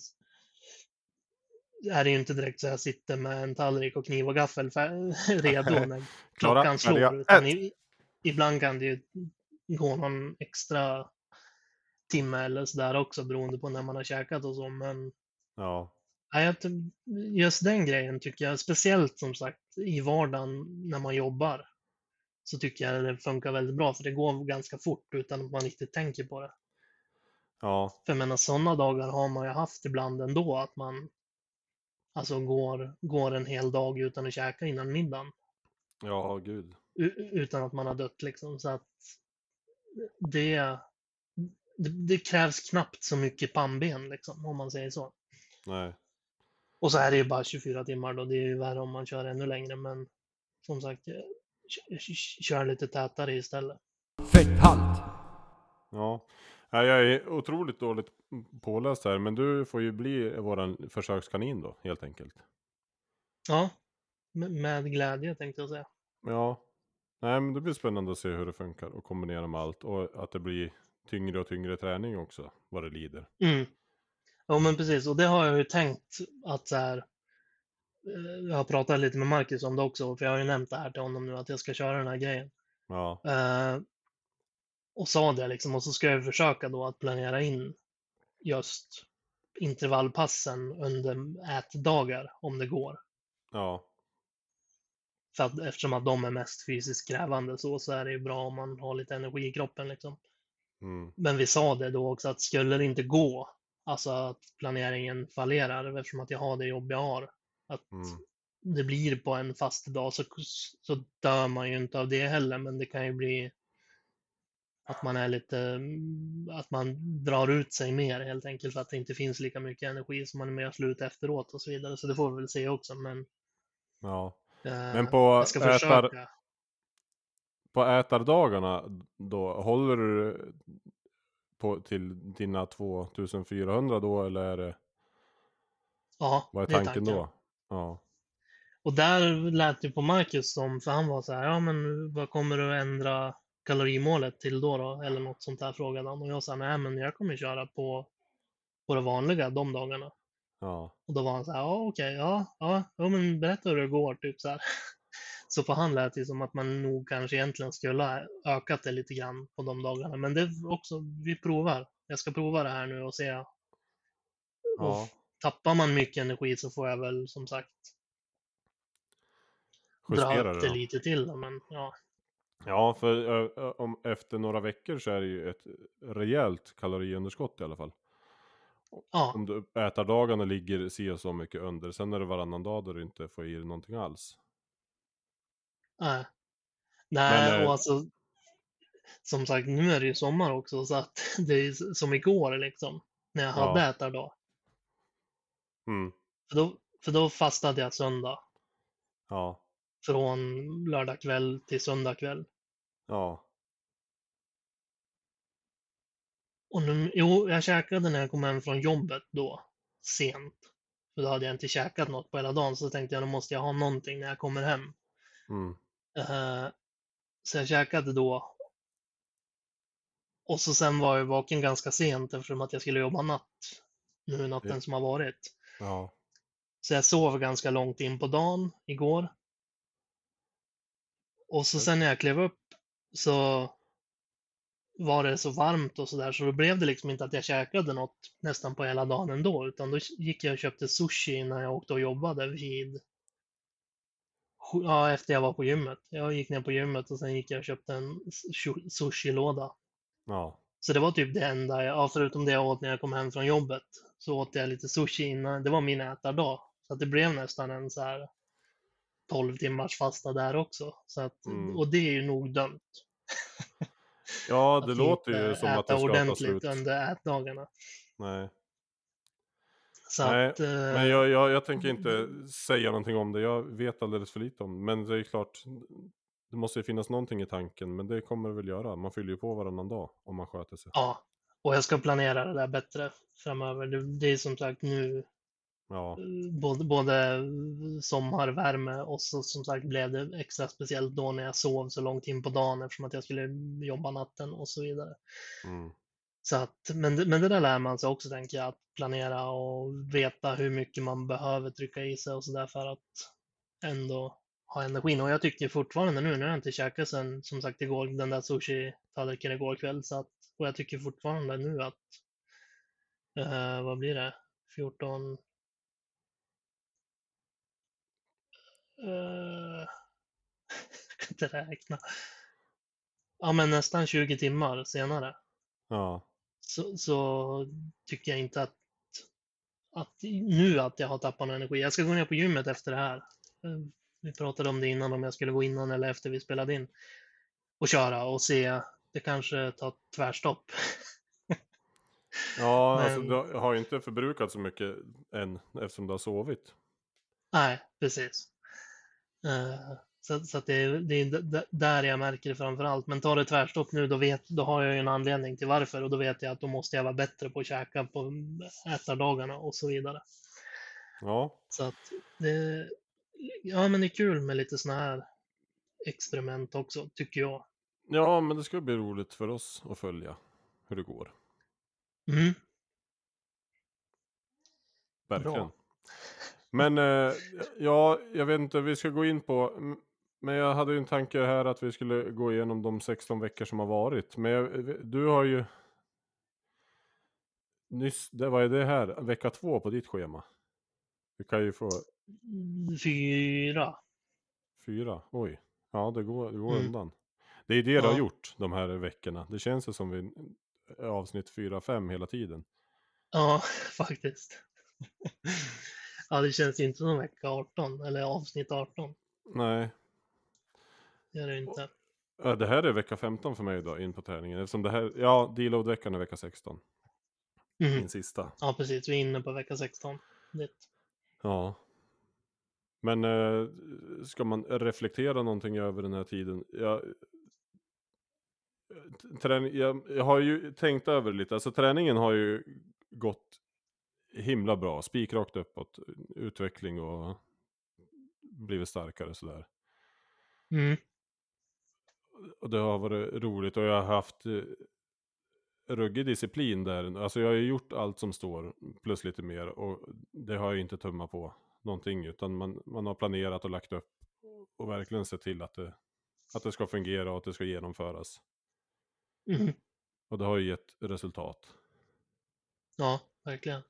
[1.91, 4.71] är det ju inte direkt så jag sitter med en tallrik och kniv och gaffel
[5.29, 6.05] redo när
[6.39, 7.25] klockan slår.
[8.23, 9.01] ibland kan det ju
[9.67, 11.09] gå någon extra
[12.11, 14.69] timme eller sådär också beroende på när man har käkat och så.
[14.69, 15.13] Men
[15.57, 15.95] ja,
[16.35, 16.55] nej,
[17.41, 21.67] just den grejen tycker jag, speciellt som sagt i vardagen när man jobbar,
[22.45, 25.61] så tycker jag det funkar väldigt bra för det går ganska fort utan att man
[25.61, 26.55] riktigt tänker på det.
[27.61, 31.09] ja, För jag menar, sådana dagar har man ju haft ibland ändå, att man
[32.13, 35.33] alltså går, går en hel dag utan att käka innan middagen.
[36.03, 36.75] ja, gud.
[36.95, 38.59] u- utan att man har dött liksom.
[38.61, 38.87] Så att
[40.19, 40.57] det,
[41.77, 45.13] det, det krävs knappt så mycket pannben liksom, om man säger så.
[45.67, 45.93] Nej,
[46.81, 49.07] Och så är det ju bara 24 timmar då, det är ju värre om man
[49.07, 50.07] kör ännu längre, men
[50.61, 51.09] som sagt,
[52.41, 53.79] kör lite tätare istället.
[54.33, 54.99] Fetthalt!
[55.91, 56.27] ja.
[56.71, 56.85] ja.
[56.85, 58.09] Jag är otroligt dåligt
[58.63, 62.35] påläst här, men du får ju bli våran försökskanin då, helt enkelt.
[63.49, 63.71] Ja,
[64.33, 65.87] med, glädje tänkte jag säga.
[66.27, 66.65] Ja,
[67.23, 70.23] nej men det blir spännande att se hur det funkar och kombinera med allt och
[70.23, 70.73] att det blir
[71.11, 73.29] tyngre och tyngre träning också, vad det lider.
[73.41, 73.67] Mm.
[74.47, 77.05] Ja, men precis, och det har jag ju tänkt att så här,
[78.49, 80.77] jag har pratat lite med Marcus om det också, för jag har ju nämnt det
[80.77, 82.51] här till honom nu att jag ska köra den här grejen.
[82.89, 83.81] Ja, Eh,
[84.95, 87.75] och sa det liksom, och så ska jag försöka då att planera in
[88.41, 89.05] just
[89.61, 91.17] intervallpassen under
[91.59, 92.99] ätdagar om det går.
[93.53, 93.85] ja,
[95.37, 98.47] För att, eftersom att de är mest fysiskt krävande så, så är det ju bra
[98.47, 99.89] om man har lite energi i kroppen.
[99.89, 100.17] Liksom.
[100.83, 103.51] mm, Men vi sa det då också att skulle det inte gå,
[103.85, 107.31] alltså att planeringen fallerar eftersom att jag har det jobb jag har,
[107.67, 108.19] att mm,
[108.63, 110.25] det blir på en fast dag så,
[110.81, 113.51] så dör man ju inte av det heller, men det kan ju bli
[114.87, 118.89] att man är lite, mm, att man drar ut sig mer helt enkelt för att
[118.89, 121.97] det inte finns lika mycket energi som man är mer slut efteråt och så vidare.
[121.97, 123.27] Så det får vi väl se också, men
[124.01, 124.37] ja.
[124.65, 126.29] eh, Men på jag ska ätar, försöka.
[127.73, 128.85] på ätardagarna
[129.19, 130.53] då, håller du
[131.59, 134.77] på till dina 2400 då eller är det,
[136.19, 137.15] Ja, vad är det är tanken tanken.
[137.15, 137.29] då?
[137.69, 138.03] Ja,
[138.83, 141.77] Och där lät det på Marcus som, för han var så här, ja men
[142.15, 145.03] vad kommer du att ändra kalorimålet till då då?
[145.03, 146.23] Eller något sånt där frågade han.
[146.23, 148.09] Och jag sa, nej men jag kommer köra på,
[148.87, 150.13] på det vanliga de dagarna.
[150.61, 153.77] ja, Och då var han så här, ja okej, ja, ja, ja, men berätta hur
[153.77, 154.61] det går, typ så här.
[155.49, 158.93] Så på han lät det som att man nog kanske egentligen skulle ha ökat det
[158.93, 160.17] lite grann på de dagarna.
[160.17, 161.89] Men det är också, vi provar.
[162.07, 163.33] Jag ska prova det här nu och se.
[163.33, 163.47] Och
[164.79, 165.09] ja.
[165.45, 167.69] Tappar man mycket energi så får jag väl som sagt
[170.09, 170.75] dra upp det då.
[170.75, 171.27] lite till.
[171.27, 171.95] då, Men ja,
[172.67, 175.63] Ja, för ö, om, efter några veckor så är det ju ett
[176.01, 177.93] rejält kaloriunderskott i alla fall.
[179.13, 182.85] ja, Om du ätardagarna ligger si och så mycket under, sen är det varannan dag
[182.85, 184.37] där du inte får i dig någonting alls.
[186.01, 186.25] nej.
[187.09, 188.05] Nej, Men, eh, och alltså
[189.23, 193.01] som sagt, nu är det ju sommar också så att det är som igår liksom.
[193.33, 193.69] När jag Ja.
[193.69, 194.33] hade ätardag.
[195.87, 196.13] Mm,
[196.51, 198.39] För då, för då fastade jag söndag.
[199.29, 199.61] ja,
[200.07, 200.57] Från
[200.91, 202.45] lördag kväll till söndag kväll.
[203.07, 203.45] ja,
[206.71, 209.67] Och nu, jo, jag käkade när jag kom hem från jobbet då,
[210.03, 210.55] sent.
[211.15, 213.55] För då hade jag inte käkat något på hela dagen, så tänkte jag då måste
[213.55, 214.93] jag ha någonting när jag kommer hem.
[215.49, 215.75] mm,
[216.19, 216.69] Eh,
[217.43, 218.57] så jag käkade då.
[220.47, 223.83] Och så sen var jag vaken ganska sent eftersom att jag skulle jobba natt.
[224.27, 224.81] Nu natten Ja.
[224.81, 225.55] som har varit.
[225.79, 226.15] Ja,
[226.81, 229.29] Så jag sov ganska långt in på dagen igår.
[231.49, 232.61] Och så sen när jag klev upp
[233.13, 233.71] så
[234.99, 237.93] var det så varmt och sådär så då blev det liksom inte att jag käkade
[237.93, 241.75] något nästan på hela dagen ändå utan då gick jag och köpte sushi innan jag
[241.75, 243.01] åkte och jobbade vid
[244.73, 245.99] Ja, efter jag var på gymmet.
[246.09, 248.21] Jag gick ner på gymmet och sen gick jag och köpte en
[248.65, 249.73] su- sushi-låda.
[250.27, 253.01] ja, Så det var typ det enda, jag, ja, förutom det jag åt när jag
[253.01, 253.83] kom hem från jobbet,
[254.25, 255.63] så åt jag lite sushi innan.
[255.63, 256.61] Det var min ätardag.
[256.87, 258.29] Så det blev nästan en så här
[259.31, 260.95] 12 timmars fasta där också.
[261.07, 261.77] Så att, Mm.
[261.77, 262.83] Och det är ju nog dömt.
[264.49, 266.65] ja, det låter ju som att det ska ta ordentligt slut.
[266.65, 267.67] under ätdagarna.
[268.19, 268.49] Nej,
[270.09, 272.29] Så Nej, att, eh, men jag, jag, jag tänker inte
[272.67, 273.41] säga någonting om det.
[273.41, 274.85] Jag vet alldeles för lite om det.
[274.85, 275.65] Men det är klart,
[276.51, 277.97] det måste ju finnas någonting i tanken.
[277.97, 278.97] Men det kommer det väl göra.
[278.97, 280.91] Man fyller ju på varannan dag om man sköter sig.
[280.95, 281.25] Ja,
[281.65, 283.13] och jag ska planera det där bättre
[283.45, 283.87] framöver.
[283.87, 285.25] Det, det är som sagt nu
[285.89, 287.43] Ja, eh, både, både
[288.03, 292.27] sommarvärme och så som sagt blev det extra speciellt då när jag sov så långt
[292.27, 293.49] in på dagen eftersom att jag skulle
[293.87, 295.15] jobba natten och så vidare.
[295.65, 295.91] mm,
[296.43, 300.15] Så att, men, men det där lär man sig också tänker jag, att planera och
[300.15, 302.99] veta hur mycket man behöver trycka i sig och sådär för att
[303.85, 304.39] ändå
[304.75, 305.21] ha energin.
[305.21, 308.31] Och jag tycker fortfarande nu, nu har jag inte käkat sen som sagt igår, den
[308.31, 312.03] där sushi-tallriken igår kväll, så att, och jag tycker fortfarande nu att,
[313.39, 314.35] eh, vad blir det,
[314.75, 315.39] 14,
[318.99, 319.89] eh,
[321.19, 321.99] kan inte räkna.
[323.39, 325.37] Ja, men nästan 20 timmar senare
[325.89, 326.27] ja,
[326.61, 327.67] så, så
[328.07, 328.75] tycker jag inte att,
[329.93, 331.81] att nu att jag har tappat någon energi.
[331.81, 333.17] Jag ska gå ner på gymmet efter det här.
[333.17, 333.87] Eh,
[334.21, 336.89] Vi pratade om det innan, om jag skulle gå innan eller efter vi spelade in.
[337.79, 338.81] Och köra och se.
[339.15, 340.73] Det kanske tar tvärstopp.
[342.59, 344.97] ja alltså Men- du har ju inte förbrukat så mycket
[345.33, 346.75] än eftersom du har sovit.
[347.53, 348.49] Nej, precis.
[349.45, 353.07] Eh, Så, så att det, är- det är där jag märker det framför allt.
[353.07, 356.03] Men tar det tvärstopp nu, då, vet, då har jag ju en anledning till varför.
[356.03, 358.33] Och då vet jag att då måste jag vara bättre på att käka på
[358.95, 360.23] ätardagarna och så vidare.
[361.21, 361.95] Ja, Så att
[362.39, 362.89] det,
[363.63, 365.25] ja, men det är kul med lite såna här
[366.07, 367.65] experiment också, tycker jag.
[368.07, 370.37] Ja men det ska bli roligt för oss att följa
[370.87, 371.35] hur det går.
[372.29, 372.55] Mm.
[375.29, 375.55] Verkligen.
[375.55, 375.71] Bra.
[376.71, 377.33] Men eh,
[377.79, 379.73] ja, jag vet inte, vi ska gå in på...
[380.41, 383.65] Men jag hade ju en tanke här att vi skulle gå igenom de 16 veckor
[383.65, 384.37] som har varit.
[384.37, 385.65] Men jag, du har ju...
[387.89, 389.07] Nyss, det, vad är det här?
[389.07, 390.45] Vecka två på ditt schema?
[391.39, 391.91] Du kan ju få
[393.05, 393.97] Fyra.
[394.87, 395.23] fyra.
[395.31, 395.61] Oj.
[395.91, 396.87] Ja, det går, det går Mm.
[396.87, 397.11] undan.
[397.67, 398.19] Det är det du har Ja.
[398.19, 399.47] gjort de här veckorna.
[399.51, 400.31] Det känns ju som vi
[401.05, 402.65] avsnitt 4-5 hela tiden.
[403.31, 403.63] Ja,
[403.97, 404.63] faktiskt.
[406.31, 409.15] Ja, det känns inte som vecka 18 eller avsnitt 18.
[409.55, 409.89] Nej,
[411.33, 411.91] Det är det inte.
[412.37, 414.59] Ja, det här är vecka 15 för mig då, in på träningen.
[414.59, 416.81] Eftersom det här, ja, deload-veckan är vecka 16.
[417.79, 417.91] Mhm.
[417.91, 418.53] Min sista.
[418.61, 419.09] Ja, precis.
[419.09, 420.19] Vi är inne på vecka 16.
[420.53, 420.69] Det.
[421.43, 421.75] Ja.
[423.01, 423.69] Men eh,
[424.25, 426.65] ska man reflektera någonting över den här tiden?
[426.73, 427.03] Jag,
[429.41, 432.65] träning, jag, jag har ju tänkt över lite, alltså träningen har ju
[433.11, 433.61] gått
[434.35, 435.99] himla bra, spikrakt uppåt,
[436.37, 437.37] utveckling och
[438.43, 439.67] blivit starkare sådär.
[440.71, 440.97] Mm.
[442.61, 444.63] Och det har varit roligt och jag har haft eh,
[445.89, 447.19] ruggig disciplin där.
[447.19, 450.81] Alltså jag har ju gjort allt som står plus lite mer och det har jag
[450.81, 454.11] inte tummat på någonting utan man, man har planerat och lagt upp
[454.77, 455.95] och verkligen sett till att det,
[456.55, 458.41] att det ska fungera och att det ska genomföras.
[459.47, 459.73] Mhm.
[460.29, 461.75] Och det har ju gett resultat.
[462.97, 463.83] Ja, verkligen.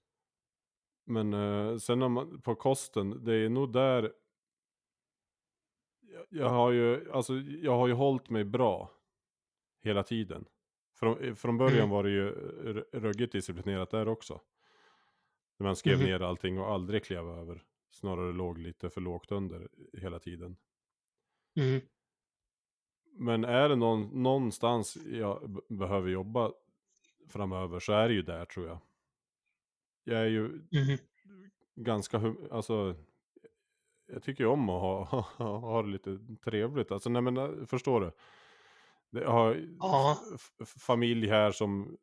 [1.04, 4.12] Men eh, sen om man, på kosten, det är nog där
[6.00, 8.90] jag, jag har ju, alltså jag har ju hållit mig bra
[9.82, 10.44] hela tiden.
[10.94, 11.90] Från, från början Mm.
[11.90, 14.40] var det ju r- ruggigt disciplinerat där också.
[15.58, 16.06] När man skrev Mhm.
[16.06, 17.64] ner allting och aldrig klev över.
[17.90, 20.56] Snarare låg lite för lågt under hela tiden.
[21.60, 21.80] Mm.
[23.16, 26.52] Men är det någon, någonstans jag behöver jobba
[27.28, 28.78] framöver så är det ju där tror jag.
[30.04, 30.98] Jag är ju Mhm.
[31.76, 32.94] ganska, alltså
[34.06, 35.20] jag tycker ju om att ha, ha,
[35.58, 36.90] ha det lite trevligt.
[36.90, 38.12] Alltså nej men äh, förstår du?
[39.10, 40.16] Det har Ja.
[40.78, 41.96] familj här som,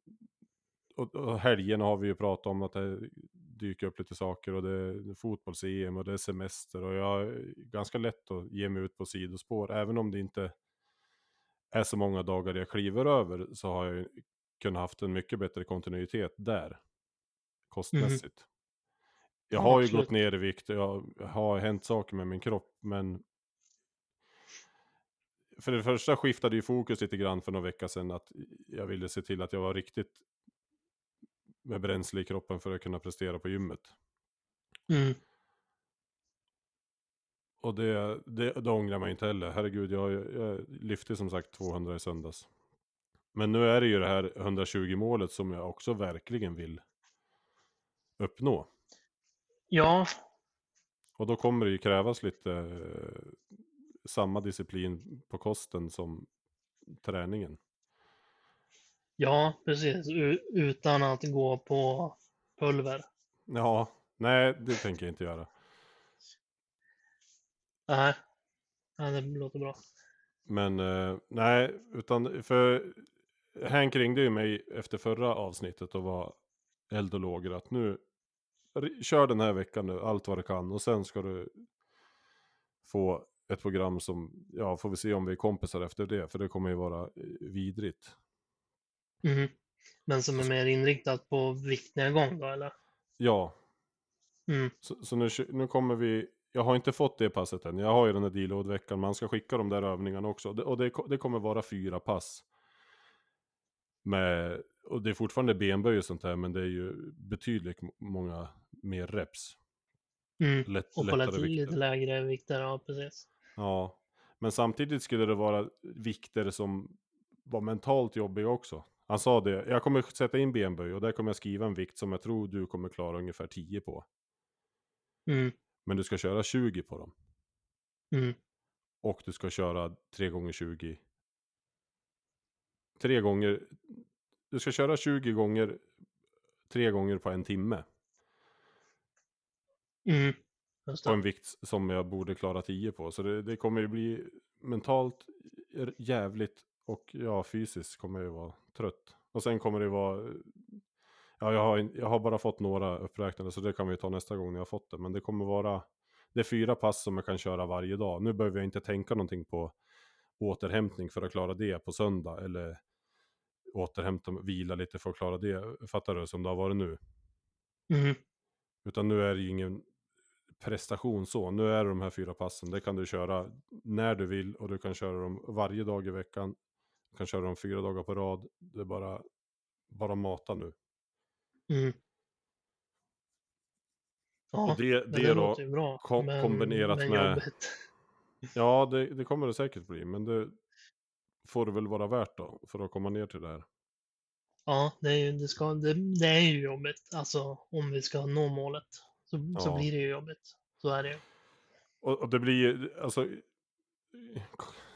[0.95, 4.61] och, och helgerna har vi ju pratat om att det dyker upp lite saker och
[4.63, 8.83] det är fotbolls-EM och det är semester och jag är ganska lätt att ge mig
[8.83, 9.71] ut på sidospår.
[9.71, 10.51] Även om det inte
[11.71, 14.07] är så många dagar jag kliver över så har jag
[14.61, 16.79] kunnat haft en mycket bättre kontinuitet där.
[17.69, 18.45] Kostmässigt.
[19.49, 19.67] Jag Mhm.
[19.67, 20.05] Ja, har ju absolut.
[20.05, 23.23] gått ner i vikt och jag har hänt saker med min kropp men
[25.59, 28.31] för det första skiftade ju fokus lite grann för några veckor sedan att
[28.67, 30.19] jag ville se till att jag var riktigt
[31.63, 33.79] med bränsle i kroppen för att kunna prestera på gymmet.
[34.89, 35.13] Mm.
[37.61, 39.51] Och det, det, det ångrar man inte heller.
[39.51, 42.47] Herregud, jag, jag lyfte som sagt 200 i söndags.
[43.33, 46.81] Men nu är det ju det här 120 målet som jag också verkligen vill
[48.17, 48.67] uppnå.
[49.67, 50.05] Ja,
[51.17, 53.31] Och då kommer det ju krävas lite eh,
[54.05, 56.25] samma disciplin på kosten som
[57.01, 57.57] träningen.
[59.15, 60.09] ja, precis.
[60.09, 62.13] U utan att gå på
[62.59, 63.01] pulver.
[63.45, 65.47] Ja, nej det tänker jag inte göra.
[67.91, 68.13] Nej,
[68.97, 69.75] Nej, det låter bra.
[70.43, 72.93] Men eh, nej, utan för
[73.69, 76.33] Hank ringde ju mig efter förra avsnittet och var
[76.91, 77.97] eld och lågor att nu
[79.01, 81.49] kör den här veckan nu allt vad du kan och sen ska du
[82.85, 86.39] få ett program som, ja får vi se om vi är kompisar efter det för
[86.39, 88.15] det kommer ju vara eh, vidrigt.
[89.23, 89.47] Mhm.
[90.05, 92.73] Men som är mer inriktat på viktnedgång då, eller?
[93.17, 93.55] Ja,
[94.47, 94.69] Mm.
[94.79, 98.07] så, så nu, nu kommer vi, jag har inte fått det passet än, jag har
[98.07, 101.39] ju den här deload-veckan, man ska skicka de där övningarna också och det, det kommer
[101.39, 102.43] vara fyra pass.
[104.03, 108.47] Med, och det är fortfarande benböj och sånt här men det är ju betydligt många
[108.69, 109.57] mer reps.
[110.39, 110.63] Mm.
[110.73, 111.65] Lätt, Och på lättare vikter.
[111.65, 113.27] lite lägre vikter, ja precis.
[113.55, 113.99] Ja,
[114.39, 116.97] men samtidigt skulle det vara vikter som
[117.43, 118.85] var mentalt jobbiga också.
[119.07, 121.97] Han sa det, jag kommer sätta in benböj och där kommer jag skriva en vikt
[121.97, 124.05] som jag tror du kommer klara ungefär 10 på.
[125.27, 125.51] Mm.
[125.83, 127.11] Men du ska köra 20 på dem.
[128.11, 128.33] Mm.
[129.01, 130.97] Och du ska köra 3 gånger 20
[133.01, 133.67] Tre gånger.
[134.49, 135.77] Du ska köra 20 gånger.
[136.67, 137.83] Tre gånger på en timme.
[140.05, 140.33] Mm.
[141.05, 143.11] På en vikt som jag borde klara 10 på.
[143.11, 144.29] Så det, det kommer ju bli
[144.59, 145.25] mentalt
[145.97, 146.65] jävligt.
[146.85, 149.15] Och ja, fysiskt kommer jag ju vara trött.
[149.31, 150.33] Och sen kommer det vara.
[151.43, 153.51] Ja, jag har, jag har bara fått några uppräknade.
[153.51, 154.97] Så det kan vi ta nästa gång när jag har fått det.
[154.97, 155.83] Men det kommer vara.
[156.33, 158.21] Det är fyra pass som jag kan köra varje dag.
[158.21, 159.73] Nu behöver jag inte tänka någonting på
[160.39, 162.45] återhämtning för att klara det på söndag.
[162.45, 162.77] Eller
[163.73, 165.87] återhämta, vila lite för att klara det.
[165.87, 166.27] Fattar du?
[166.27, 166.97] Som det har varit nu.
[167.93, 168.15] Mm.
[168.85, 169.81] Utan nu är det ju ingen
[170.59, 171.51] prestation så.
[171.51, 172.71] Nu är det de här fyra passen.
[172.71, 173.51] Det kan du köra
[173.83, 176.55] när du vill och du kan köra dem varje dag i veckan.
[177.11, 178.47] Du kan köra dem fyra dagar på rad.
[178.59, 179.21] Det är bara,
[179.89, 180.73] bara mata nu.
[181.71, 181.93] Mm.
[184.51, 185.97] Ja, och det, det, det då, bra.
[185.97, 187.69] kom- kombinerat men med- jobbigt.
[188.55, 190.05] ja det, det kommer det säkert bli.
[190.05, 190.49] Men det
[191.49, 192.59] får det väl vara värt då.
[192.67, 193.63] För att komma ner till det här.
[194.65, 197.09] Ja, det är ju, det ska, det, det är ju jobbigt.
[197.15, 198.87] Alltså om vi ska nå målet
[199.23, 199.77] så, så Ja.
[199.77, 200.51] blir det ju jobbigt.
[200.81, 201.17] Så är det ju.
[202.01, 203.27] Och, och det blir ju, alltså,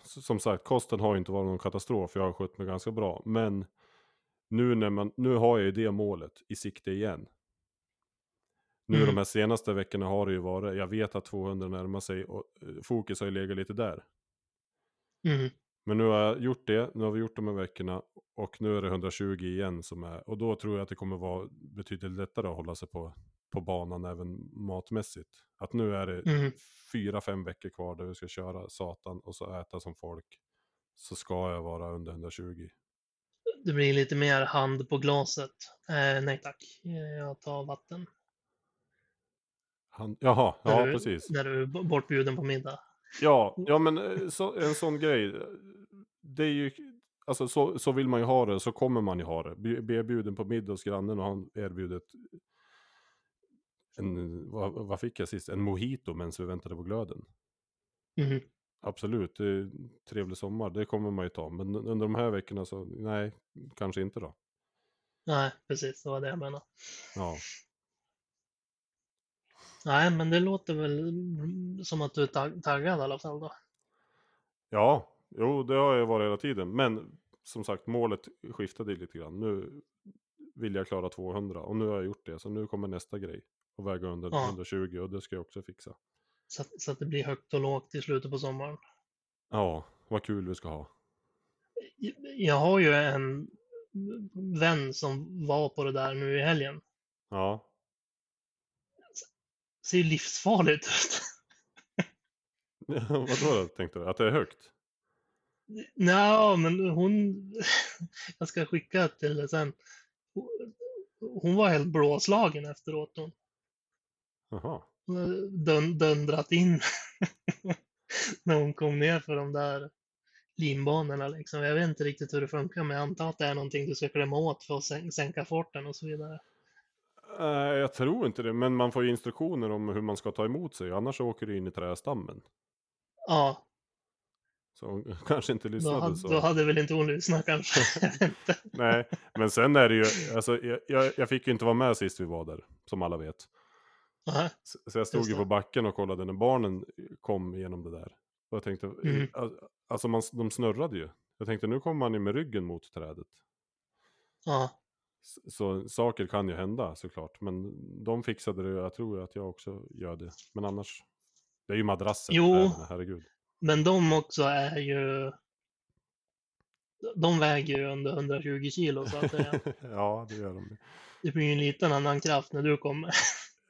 [0.04, 2.12] som sagt, kosten har ju inte varit någon katastrof.
[2.16, 3.22] Jag har skött mig ganska bra.
[3.26, 3.66] Men
[4.50, 7.28] nu, när man, nu har jag ju det målet i sikte igen.
[8.88, 9.08] Nu Mm.
[9.08, 12.44] de här senaste veckorna har det ju varit, jag vet att 200 närmar sig och
[12.62, 14.04] eh, fokus har ju legat lite där.
[15.28, 15.50] Mm.
[15.86, 18.02] Men nu har jag gjort det, nu har vi gjort de här veckorna
[18.36, 21.18] och nu är det 120 igen som är, och då tror jag att det kommer
[21.18, 23.14] vara betydligt lättare att hålla sig på,
[23.50, 25.30] på banan även matmässigt.
[25.58, 26.52] Att nu är det Mm.
[26.92, 30.40] fyra, fem veckor kvar där vi ska köra satan och så äta som folk.
[30.96, 32.68] Så ska jag vara under 120.
[33.66, 35.52] Det blir lite mer hand på glaset.
[35.90, 38.06] Eh, nej tack, Eh, jag tar vatten.
[39.90, 41.30] Han, jaha, När ja du, precis.
[41.30, 42.80] När du är bortbjuden på middag.
[43.22, 45.34] Ja, ja men eh, så, en sån grej.
[46.22, 46.72] Det är ju,
[47.26, 49.56] alltså så, så vill man ju ha det, så kommer man ju ha det.
[49.56, 52.04] Bli bli bjuden på middag hos grannen och han erbjudet
[53.98, 55.50] en, vad, vad fick jag sist?
[55.50, 57.26] En mojito medan vi väntade på glöden.
[58.18, 58.42] Mhm.
[58.88, 59.70] Absolut, det är
[60.10, 61.50] trevlig sommar, det kommer man ju ta.
[61.50, 63.32] Men under de här veckorna så, nej,
[63.76, 64.36] kanske inte då.
[65.26, 66.64] Nej, precis, det var det jag menade.
[67.16, 67.36] Ja,
[69.86, 73.52] Nej, men det låter väl som att du är tag- taggad i alla fall då.
[74.70, 76.76] ja jo, det har jag varit hela tiden.
[76.76, 79.40] Men som sagt, målet skiftade lite grann.
[79.40, 79.82] Nu
[80.56, 82.40] vill jag klara 200 och nu har jag gjort det.
[82.40, 83.42] Så nu kommer nästa grej.
[83.76, 84.46] Och väga under Ja.
[84.50, 85.96] 120 och det ska jag också fixa.
[86.56, 88.78] Så att, så att det blir högt och lågt i slutet på sommaren.
[89.50, 90.92] Ja, vad kul vi ska ha.
[92.38, 93.48] Jag har ju en
[94.60, 96.82] vän som var på det där nu i helgen.
[97.30, 97.72] Ja,
[99.86, 101.22] Ser ju livsfarligt ut.
[103.10, 104.10] vadå då, tänkte du?
[104.10, 104.72] Att det är högt?
[105.96, 107.36] Nej, men hon...
[108.40, 109.74] Jag ska skicka till det sen.
[111.20, 113.12] Hon var helt blåslagen efteråt.
[113.16, 113.32] Hon
[114.50, 114.82] Jaha.
[115.66, 116.80] Dun, dundrat in
[118.44, 119.90] när hon kom ner för de där
[120.58, 121.28] linbanorna.
[121.28, 121.62] Liksom.
[121.62, 123.96] Jag vet inte riktigt hur det funkar, men jag antar att det är någonting du
[123.96, 126.40] ska klämma åt för att sän- sänka farten och så vidare.
[127.40, 128.54] Nej, jag tror inte det.
[128.54, 130.92] Men man får ju instruktioner om hur man ska ta emot sig.
[130.92, 132.42] Annars åker du in i trästammen.
[133.28, 133.66] Ja,
[134.74, 136.28] Så hon kanske inte då lyssnade hade, så.
[136.28, 137.80] då hade väl inte hon lyssnat kanske.
[138.64, 141.98] Nej, men sen är det ju, alltså, jag, jag, jag fick ju inte vara med
[141.98, 143.36] sist vi var där, som alla vet.
[144.28, 144.50] Nej.
[144.64, 146.86] Så, jag stod ju på backen och kollade när barnen
[147.22, 148.16] kom igenom det där.
[148.50, 149.28] Och jag tänkte, Mm.
[149.34, 151.10] al- alltså man, de snurrade ju.
[151.38, 153.28] Jag tänkte nu kommer man ju med ryggen mot trädet.
[154.46, 154.70] Ja,
[155.48, 157.42] Så, saker kan ju hända såklart.
[157.42, 157.74] Men
[158.04, 160.32] de fixade det, jag tror att jag också gör det.
[160.54, 161.04] Men annars,
[161.68, 162.54] det är ju madrassen, Jo.
[162.54, 163.24] träden, herregud.
[163.60, 165.32] men de också är ju...
[167.16, 169.60] De väger ju under 120 kilo så att säga.
[169.82, 170.78] ja, det gör de.
[171.22, 173.12] Det blir ju en liten annan kraft när du kommer.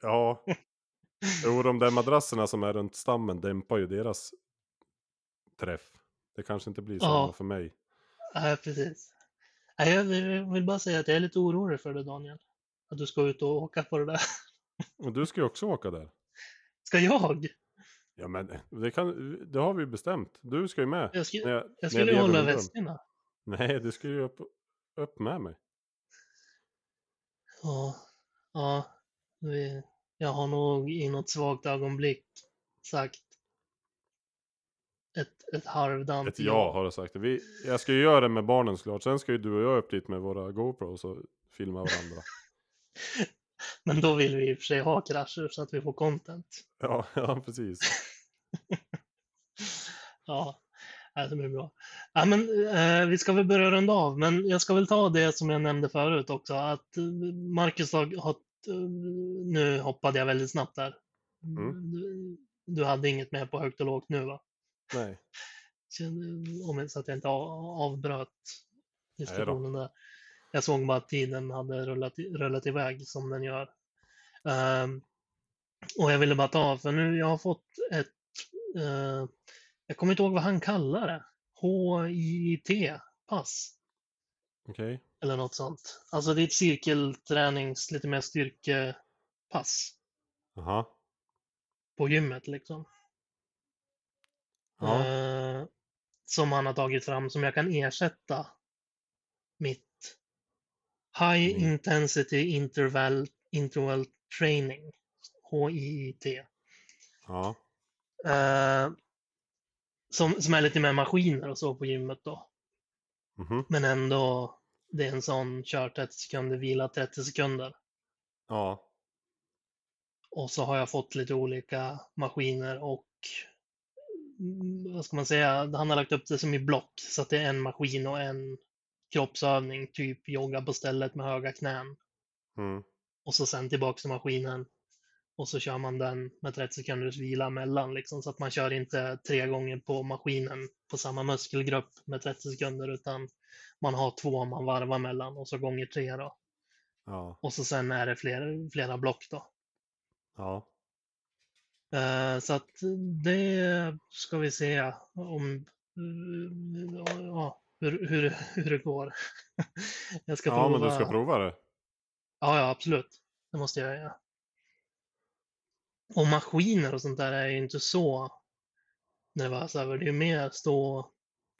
[0.06, 0.44] Ja.
[1.44, 4.30] Jo, de där madrasserna som är runt stammen dämpar ju deras
[5.60, 5.90] träff.
[6.36, 7.32] Det kanske inte blir samma Ja.
[7.32, 7.74] för mig.
[8.34, 9.12] Nej, precis.
[9.76, 12.38] Jag vill- bara säga att jag är lite orolig för det, Daniel.
[12.88, 14.20] Att du ska ut och åka på det där.
[14.98, 16.10] Och du ska ju också åka där.
[16.82, 17.46] Ska jag?
[18.14, 20.38] Ja, men det, kan, det har vi bestämt.
[20.40, 21.10] Du ska ju med.
[21.12, 23.00] Jag, sk- När jag, jag skulle ju hålla väskorna.
[23.44, 24.38] Nej, du ska ju upp,
[24.96, 25.54] upp med mig.
[27.62, 27.96] Ja,
[28.52, 28.86] ja.
[29.40, 29.82] Vi,
[30.18, 32.24] jag har nog i något svagt ögonblick
[32.90, 33.20] sagt
[35.16, 37.16] ett, ett halvdant Ett ja har du sagt.
[37.16, 39.02] Vi, jag ska ju göra det med barnen såklart.
[39.02, 41.22] Sen ska ju du och jag upp dit med våra GoPros och
[41.56, 42.22] filma varandra.
[43.84, 46.46] Men då vill vi i och för sig ha krascher så att vi får content.
[46.78, 47.78] ja, ja, precis.
[50.28, 50.60] Ja,
[51.30, 51.70] det blir bra.
[52.12, 55.36] Ja, men, eh, vi ska väl börja runda av, men jag ska väl ta det
[55.36, 56.96] som jag nämnde förut också, att
[57.54, 58.36] Marcus har, har
[59.44, 60.96] nu hoppade jag väldigt snabbt där.
[61.42, 61.90] Mm.
[61.90, 62.36] Du,
[62.66, 64.42] du hade inget med på högt och lågt nu va?
[64.94, 65.18] Nej.
[66.00, 68.28] Eh, Om jag, så att jag inte avbröt
[69.18, 69.88] diskussionen där.
[70.52, 73.70] Jag såg bara att tiden hade rullat, rullat iväg som den gör.
[74.44, 75.00] Ehm,
[75.98, 78.12] och jag ville bara ta, för nu jag har fått ett,
[78.76, 79.26] eh,
[79.86, 81.24] jag kommer inte ihåg vad han kallar det.
[82.08, 83.72] HIT-pass
[84.68, 85.00] Okej.
[85.20, 86.00] eller något sånt.
[86.10, 89.92] Alltså det är ett cirkeltränings, lite mer styrkepass.
[90.54, 90.86] Jaha.
[91.96, 92.84] på gymmet liksom.
[94.82, 95.64] Eh,
[96.24, 98.46] som han har tagit fram som jag kan ersätta
[99.58, 100.16] mitt
[101.18, 101.72] High Mm.
[101.72, 104.06] Intensity Interval, Interval
[104.38, 104.92] Training,
[105.50, 106.24] HIIT.
[107.26, 107.54] Ja.
[108.24, 108.90] Eh,
[110.10, 112.50] som, som är lite mer maskiner och så på gymmet då.
[113.38, 113.64] Mhm.
[113.68, 114.55] Men ändå,
[114.96, 117.76] det är en sån kör 30 sekunder, vila 30 sekunder.
[118.48, 118.82] Ja.
[120.30, 123.06] Och så har jag fått lite olika maskiner och
[124.40, 127.30] mm, vad ska man säga, han har lagt upp det som i block så att
[127.30, 128.56] det är en maskin och en
[129.12, 131.96] kroppsövning, typ jogga på stället med höga knän.
[132.58, 132.82] Mm.
[133.24, 134.66] Och så sen tillbaks till maskinen.
[135.36, 138.72] Och så kör man den med 30 sekunders vila mellan liksom, så att man kör
[138.72, 143.28] inte tre gånger på maskinen på samma muskelgrupp med 30 sekunder utan
[143.80, 146.36] man har två man varvar mellan och så gånger tre då.
[147.06, 147.38] Ja.
[147.42, 149.46] Och så sen är det flera, flera block då.
[150.36, 150.68] Ja.
[151.94, 152.68] Eh, Så att
[153.24, 155.54] det ska vi se om
[155.96, 159.12] eh, ja, hur, hur, hur det går.
[160.24, 160.78] Jag ska Ja, prova.
[160.78, 161.54] men du ska prova det.
[162.40, 163.22] Ja, ja, absolut.
[163.52, 164.16] Det måste jag göra.
[166.14, 168.32] Och maskiner och sånt där är ju inte så
[169.34, 169.98] nervös över.
[169.98, 171.10] Det är ju mer stå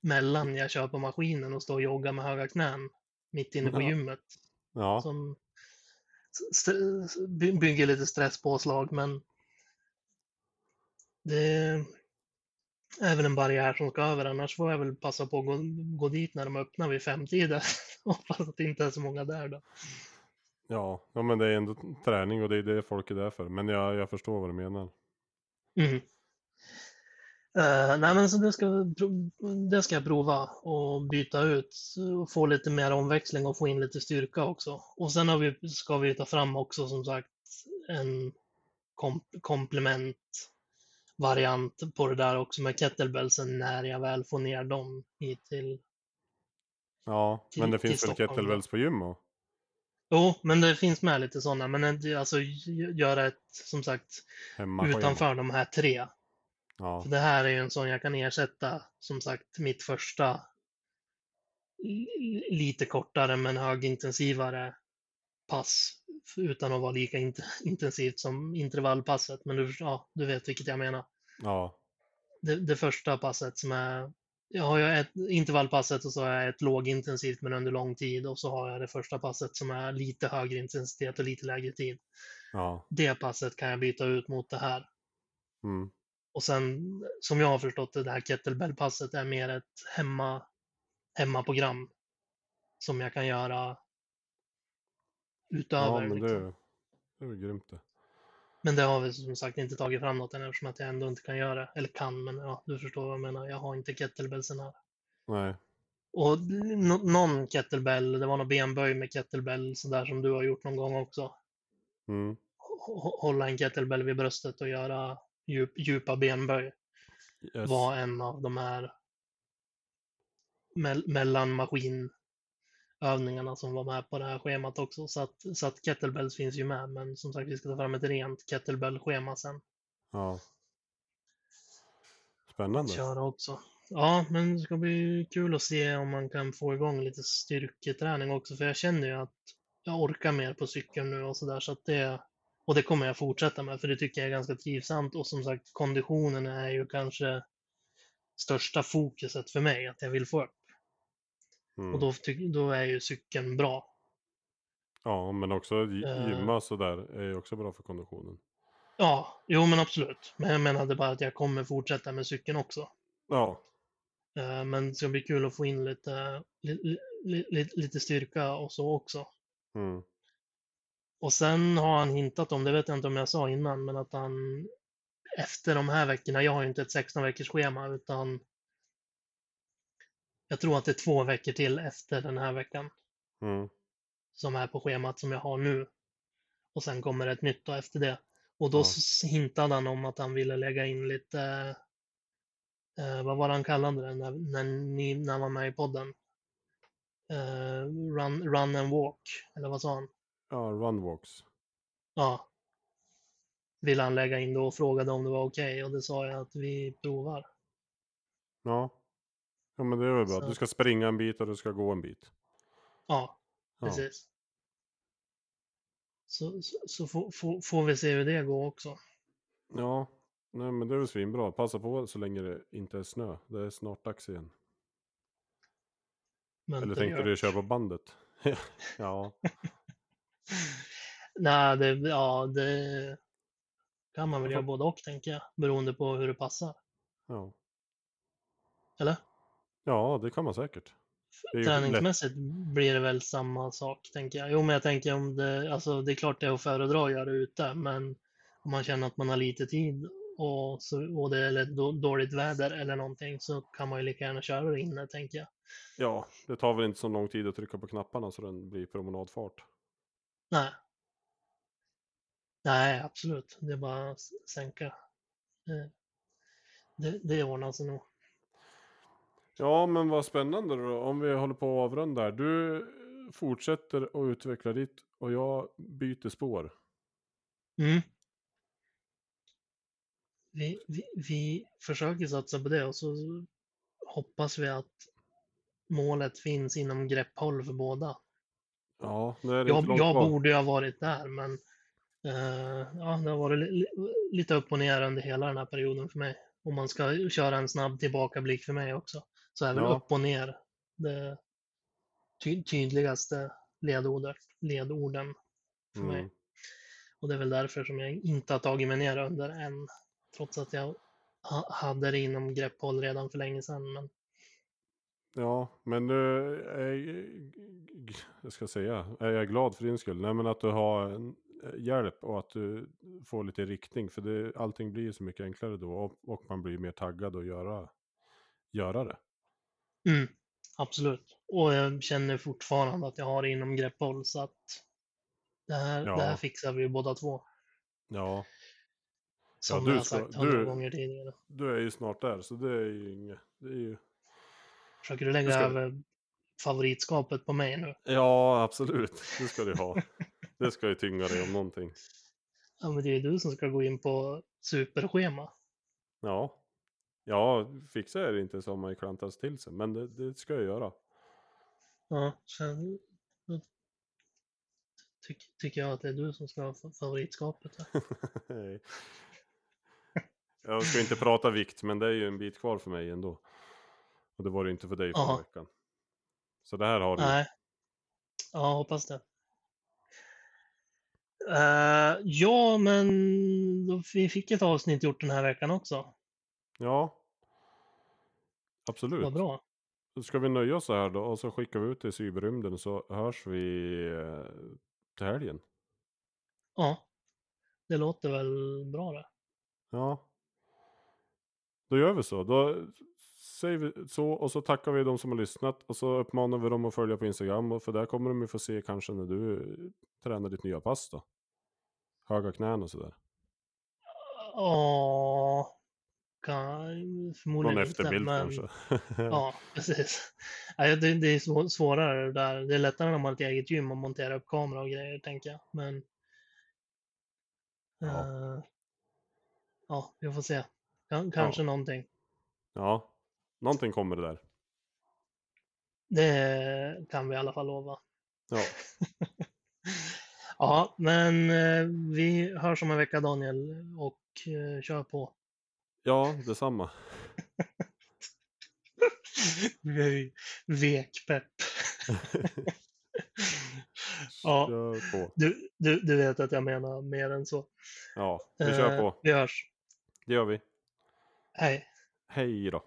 [0.07, 2.89] mellan jag kör på maskinen och stå och jogga med höga knän
[3.31, 3.89] mitt inne på Ja.
[3.89, 4.21] gymmet.
[4.73, 5.01] Ja.
[5.03, 5.37] Som
[7.61, 9.21] bygger lite stresspåslag, men
[11.23, 11.85] det
[13.01, 14.25] är väl en barriär som ska över.
[14.25, 15.59] Annars får jag väl passa på att gå,
[15.99, 17.61] gå dit när de öppnar vid femtiden.
[18.05, 19.63] Hoppas att det inte är så många där då.
[20.69, 21.07] Ja.
[21.13, 23.49] ja, men det är ändå träning och det är det folk är där för.
[23.49, 24.89] Men jag, jag förstår vad du menar.
[25.77, 26.01] Mm.
[27.59, 28.67] Eh, nej men så det ska,
[29.71, 31.77] det ska jag prova och byta ut
[32.21, 34.83] och få lite mer omväxling och få in lite styrka också.
[34.97, 37.29] Och sen har vi, ska vi ta fram också som sagt
[37.89, 38.33] en
[38.95, 40.17] kom, komplement
[41.19, 45.79] variant på det där också med kettlebellsen när jag väl får ner dem hit till.
[47.07, 49.23] Ja, Till- men det finns väl kettlebells på gym och?
[50.11, 52.37] Jo, men det finns med lite sådana, men alltså
[52.95, 54.23] göra ett som sagt
[54.57, 56.07] Hemma utanför de här tre.
[56.79, 57.03] Ja.
[57.03, 60.41] För det här är ju en sån jag kan ersätta, som sagt, mitt första
[61.83, 64.75] li- lite kortare men högintensivare
[65.49, 65.93] pass
[66.37, 69.45] utan att vara lika int- intensivt som intervallpasset.
[69.45, 71.05] Men du, ja, du vet vilket jag menar.
[71.43, 71.79] Ja.
[72.43, 74.13] Det, det första passet som är,
[74.49, 78.27] jag har ju ett intervallpasset och så har jag ett lågintensivt men under lång tid
[78.27, 81.73] och så har jag det första passet som är lite högre intensitet och lite lägre
[81.73, 81.99] tid.
[82.53, 82.87] Ja.
[82.91, 84.89] Det passet kan jag byta ut mot det här.
[85.65, 85.91] Mm.
[86.37, 86.83] Och sen,
[87.21, 89.65] som jag har förstått det, det här kettlebellpasset är mer ett
[89.97, 90.43] hemma,
[91.15, 91.91] hemmaprogram
[92.79, 93.77] som jag kan göra
[95.55, 95.87] utöver.
[95.87, 96.43] Ja, men liksom.
[96.43, 96.53] det,
[97.19, 97.79] det är väl grymt det.
[98.63, 101.09] men det har vi som sagt inte tagit fram något än eftersom att jag ändå
[101.09, 101.71] inte kan göra det.
[101.75, 103.49] Eller kan, men ja, du förstår vad jag menar.
[103.49, 104.73] Jag har inte kettlebellsen här.
[105.27, 105.55] Nej.
[106.13, 110.65] Och nå- någon kettlebell, det var någon benböj med kettlebell sådär som du har gjort
[110.65, 111.35] någon gång också.
[112.09, 112.37] Mm.
[112.59, 116.73] H- Hålla en kettlebell vid bröstet och göra djup, djupa benböj.
[117.55, 117.71] Yes.
[117.71, 118.93] var en av de här
[120.75, 125.09] mell- mellanmaskinövningarna som var med på det här schemat också.
[125.09, 127.95] Så att, så att kettlebells finns ju med, men som sagt vi ska ta fram
[127.95, 129.61] ett rent kettlebell-schema sen.
[130.13, 130.41] Ja.
[132.53, 132.93] Spännande.
[132.93, 133.61] Köra också.
[133.89, 138.31] Ja, men det ska bli kul att se om man kan få igång lite styrketräning
[138.31, 139.35] också, för jag känner ju att
[139.83, 142.21] jag orkar mer på cykeln nu och sådär, så att det
[142.67, 145.45] och det kommer jag fortsätta med, för det tycker jag är ganska trivsamt och som
[145.45, 147.43] sagt konditionen är ju kanske
[148.37, 150.51] största fokuset för mig, att jag vill få upp.
[151.79, 151.95] Mm.
[151.95, 152.13] Och då,
[152.53, 153.93] då är ju cykeln bra.
[155.05, 156.29] Ja, men också Eh.
[156.29, 158.39] gymma sådär är ju också bra för konditionen.
[158.97, 160.35] Ja, jo men absolut.
[160.37, 162.89] Men jag menade bara att jag kommer fortsätta med cykeln också.
[163.29, 163.61] Ja.
[164.39, 168.55] Eh, Men det ska bli kul att få in lite, li, li, li, lite styrka
[168.55, 169.27] och så också.
[169.75, 170.03] Mm.
[171.21, 173.97] Och sen har han hintat om, det vet jag inte om jag sa innan, men
[173.97, 174.33] att han
[175.39, 178.41] efter de här veckorna, jag har ju inte ett 16 veckors schema utan
[180.49, 182.91] jag tror att det är två veckor till efter den här veckan
[183.43, 183.69] Mm.
[184.35, 185.87] som är på schemat som jag har nu.
[186.75, 188.19] Och sen kommer ett nytt då efter det.
[188.59, 189.29] Och då Ja.
[189.29, 191.41] hintade han om att han ville lägga in lite,
[192.99, 195.73] eh, vad var det han kallade det när, när ni när han var med i
[195.73, 196.15] podden?
[197.33, 197.83] Eh,
[198.17, 199.21] run, run and walk,
[199.57, 200.09] eller vad sa han?
[200.49, 201.45] Ja, runwalks.
[202.15, 202.49] Ja.
[203.81, 206.41] Ville han lägga in då och frågade om det var okej och det sa jag
[206.41, 207.47] att vi provar.
[208.63, 208.91] Ja.
[209.77, 210.41] Ja, men det är väl bra.
[210.41, 212.31] Så- Du ska springa en bit och du ska gå en bit.
[213.07, 213.39] Ja,
[213.79, 213.87] Ja.
[213.87, 214.29] precis.
[216.27, 218.99] Så, så, så får, får, får vi se hur det går också.
[219.69, 220.07] Ja.
[220.51, 221.53] Nej men det är väl svinbra.
[221.53, 223.37] Passa på så länge det inte är snö.
[223.47, 224.51] Det är snart dags igen.
[226.65, 227.25] Men Eller tänkte gör.
[227.25, 228.13] du köpa bandet?
[228.99, 229.33] ja,
[231.39, 233.17] Nej, det, ja, det
[234.15, 235.43] kan man väl göra både och tänker jag.
[235.57, 236.75] Beroende på hur det passar.
[237.29, 237.53] ja.
[239.01, 239.17] Eller?
[239.85, 240.93] Ja, det kan man säkert.
[241.53, 242.35] Träningsmässigt
[242.75, 244.53] blir det väl samma sak, tänker jag.
[244.53, 247.13] Jo, men jag tänker om det, alltså det är klart det är att föredra att
[247.13, 248.17] göra ute, men
[248.61, 252.71] om man känner att man har lite tid och, så, och det är dåligt väder
[252.71, 255.47] eller någonting så kan man ju lika gärna köra det inne, tänker jag.
[255.99, 258.87] Ja, det tar väl inte så lång tid att trycka på knapparna så den blir
[258.87, 259.65] promenadfart.
[260.49, 260.71] Nej.
[262.65, 263.59] Nej, absolut.
[263.61, 264.21] Det är bara att
[264.51, 264.95] sänka.
[265.65, 265.91] Det,
[266.97, 268.03] det, det ordnar sig nog.
[269.59, 271.01] Ja, men vad spännande då.
[271.01, 272.33] Om vi håller på att avrunda här.
[272.33, 272.87] Du
[273.33, 276.73] fortsätter att utveckla ditt och jag byter spår.
[277.79, 278.01] Mm.
[280.53, 283.15] Vi, vi, vi försöker satsa på det och så
[284.07, 285.09] hoppas vi att
[285.89, 288.19] målet finns inom grepphåll för båda.
[289.01, 290.29] Ja, det är inte Jag, långt jag kvar.
[290.29, 291.53] borde ju ha varit där, men
[292.25, 293.87] eh, ja, det har varit li, li,
[294.33, 296.37] lite upp och ner under hela den här perioden för mig.
[296.65, 299.23] Om man ska köra en snabb tillbakablick för mig också,
[299.53, 299.97] så är väl Ja.
[299.97, 300.57] upp och ner
[300.97, 301.39] det
[302.45, 305.35] ty, tydligaste ledordet, ledorden
[305.95, 306.19] för mig.
[306.21, 306.31] Mm.
[307.21, 309.89] Och det är väl därför som jag inte har tagit mig ner under än.
[310.37, 310.95] Trots att jag
[311.43, 313.93] ha, hade det inom grepphåll redan för länge sedan.
[313.93, 314.09] Men
[315.39, 316.15] Ja, men du,
[316.71, 317.27] är,
[318.43, 320.21] jag ska säga, är jag glad för din skull.
[320.21, 322.89] Nej, men att du har eh, hjälp och att du
[323.27, 324.11] får lite riktning.
[324.11, 327.47] För det, allting blir så mycket enklare då och, och man blir mer taggad att
[327.47, 327.89] göra,
[328.73, 329.17] göra det.
[330.11, 330.29] mm,
[330.79, 331.37] absolut.
[331.49, 334.25] Och jag känner fortfarande att jag har det inom grepphåll.
[334.25, 334.57] Så att
[335.67, 336.17] det här, Ja.
[336.17, 337.43] det här fixar vi båda två.
[338.09, 338.45] Ja,
[339.59, 341.33] Som du jag har sagt hundra gånger tidigare.
[341.47, 343.39] du är ju snart där så det är ju inget.
[343.59, 343.97] Det är ju...
[345.07, 346.03] Försöker du lägga ska- över
[346.65, 347.95] favoritskapet på mig nu?
[348.05, 349.23] Ja, absolut.
[349.39, 350.03] Det ska du ha.
[350.59, 351.93] Det ska ju tynga dig om någonting.
[352.81, 355.53] Ja, men det är ju du som ska gå in på superschema.
[356.21, 356.63] Ja.
[357.25, 359.73] Ja, fixar jag det inte så har man ju klantat till sig.
[359.73, 360.93] Men det, det ska jag göra.
[362.09, 362.99] Ja, sen
[365.27, 367.73] tyck, tycker jag att det är du som ska ha fa- favoritskapet.
[368.49, 368.81] Nej.
[370.63, 373.41] jag ska inte prata vikt, men det är ju en bit kvar för mig ändå.
[374.37, 375.67] Och det var det inte för dig förra veckan.
[376.63, 377.23] Så det här har du.
[377.23, 377.47] Nej.
[378.53, 379.21] Ja, hoppas det.
[381.51, 383.07] Eh, ja, men
[383.87, 386.15] då, vi fick ett avsnitt gjort den här veckan också.
[386.79, 387.23] Ja.
[388.89, 389.23] Absolut.
[389.23, 389.63] Vad bra.
[390.23, 392.79] Ska vi nöja oss så här då och så skickar vi ut det i cyberrymden
[392.79, 394.45] så hörs vi eh,
[395.17, 395.61] till helgen.
[396.75, 397.07] Ja,
[397.89, 399.27] det låter väl bra det.
[399.91, 400.29] Ja.
[401.89, 402.45] Då gör vi så.
[402.45, 402.87] Då
[403.61, 406.69] säger vi så och så tackar vi de som har lyssnat och så uppmanar vi
[406.69, 409.25] dem att följa på Instagram och för där kommer de ju få se kanske när
[409.25, 409.77] du
[410.23, 411.25] tränar ditt nya pass då.
[412.29, 413.15] Höga knän och sådär.
[414.55, 415.73] Ja,
[417.43, 418.69] förmodligen Någon inte, efterbild men kanske.
[419.23, 420.33] ja, precis.
[420.79, 422.61] Nej, det, det är svå- svårare där.
[422.63, 425.19] Det är lättare när man har ett eget gym och montera upp kamera och grejer,
[425.19, 425.61] tänker jag.
[425.71, 426.03] Men
[427.99, 428.09] Ja.
[428.09, 428.63] eh,
[429.89, 430.65] ja, vi får se.
[431.09, 432.07] Kan, kanske någonting.
[432.73, 433.11] ja,
[433.61, 434.39] någonting kommer det där.
[436.09, 437.99] Det kan vi i alla fall lova.
[438.51, 438.59] Ja,
[440.59, 441.87] Ja, men eh,
[442.17, 445.33] vi hörs om en vecka Daniel och eh, kör på.
[446.03, 446.91] ja detsamma.
[450.67, 451.45] Vekpepp.
[454.43, 454.69] Ja.
[455.35, 457.67] Du, du, du vet att jag menar mer än så.
[458.15, 459.21] Ja, vi kör Eh, på.
[459.23, 459.71] Vi hörs.
[460.27, 460.61] Det gör vi.
[461.53, 461.87] Hej.
[462.29, 462.85] Hej då.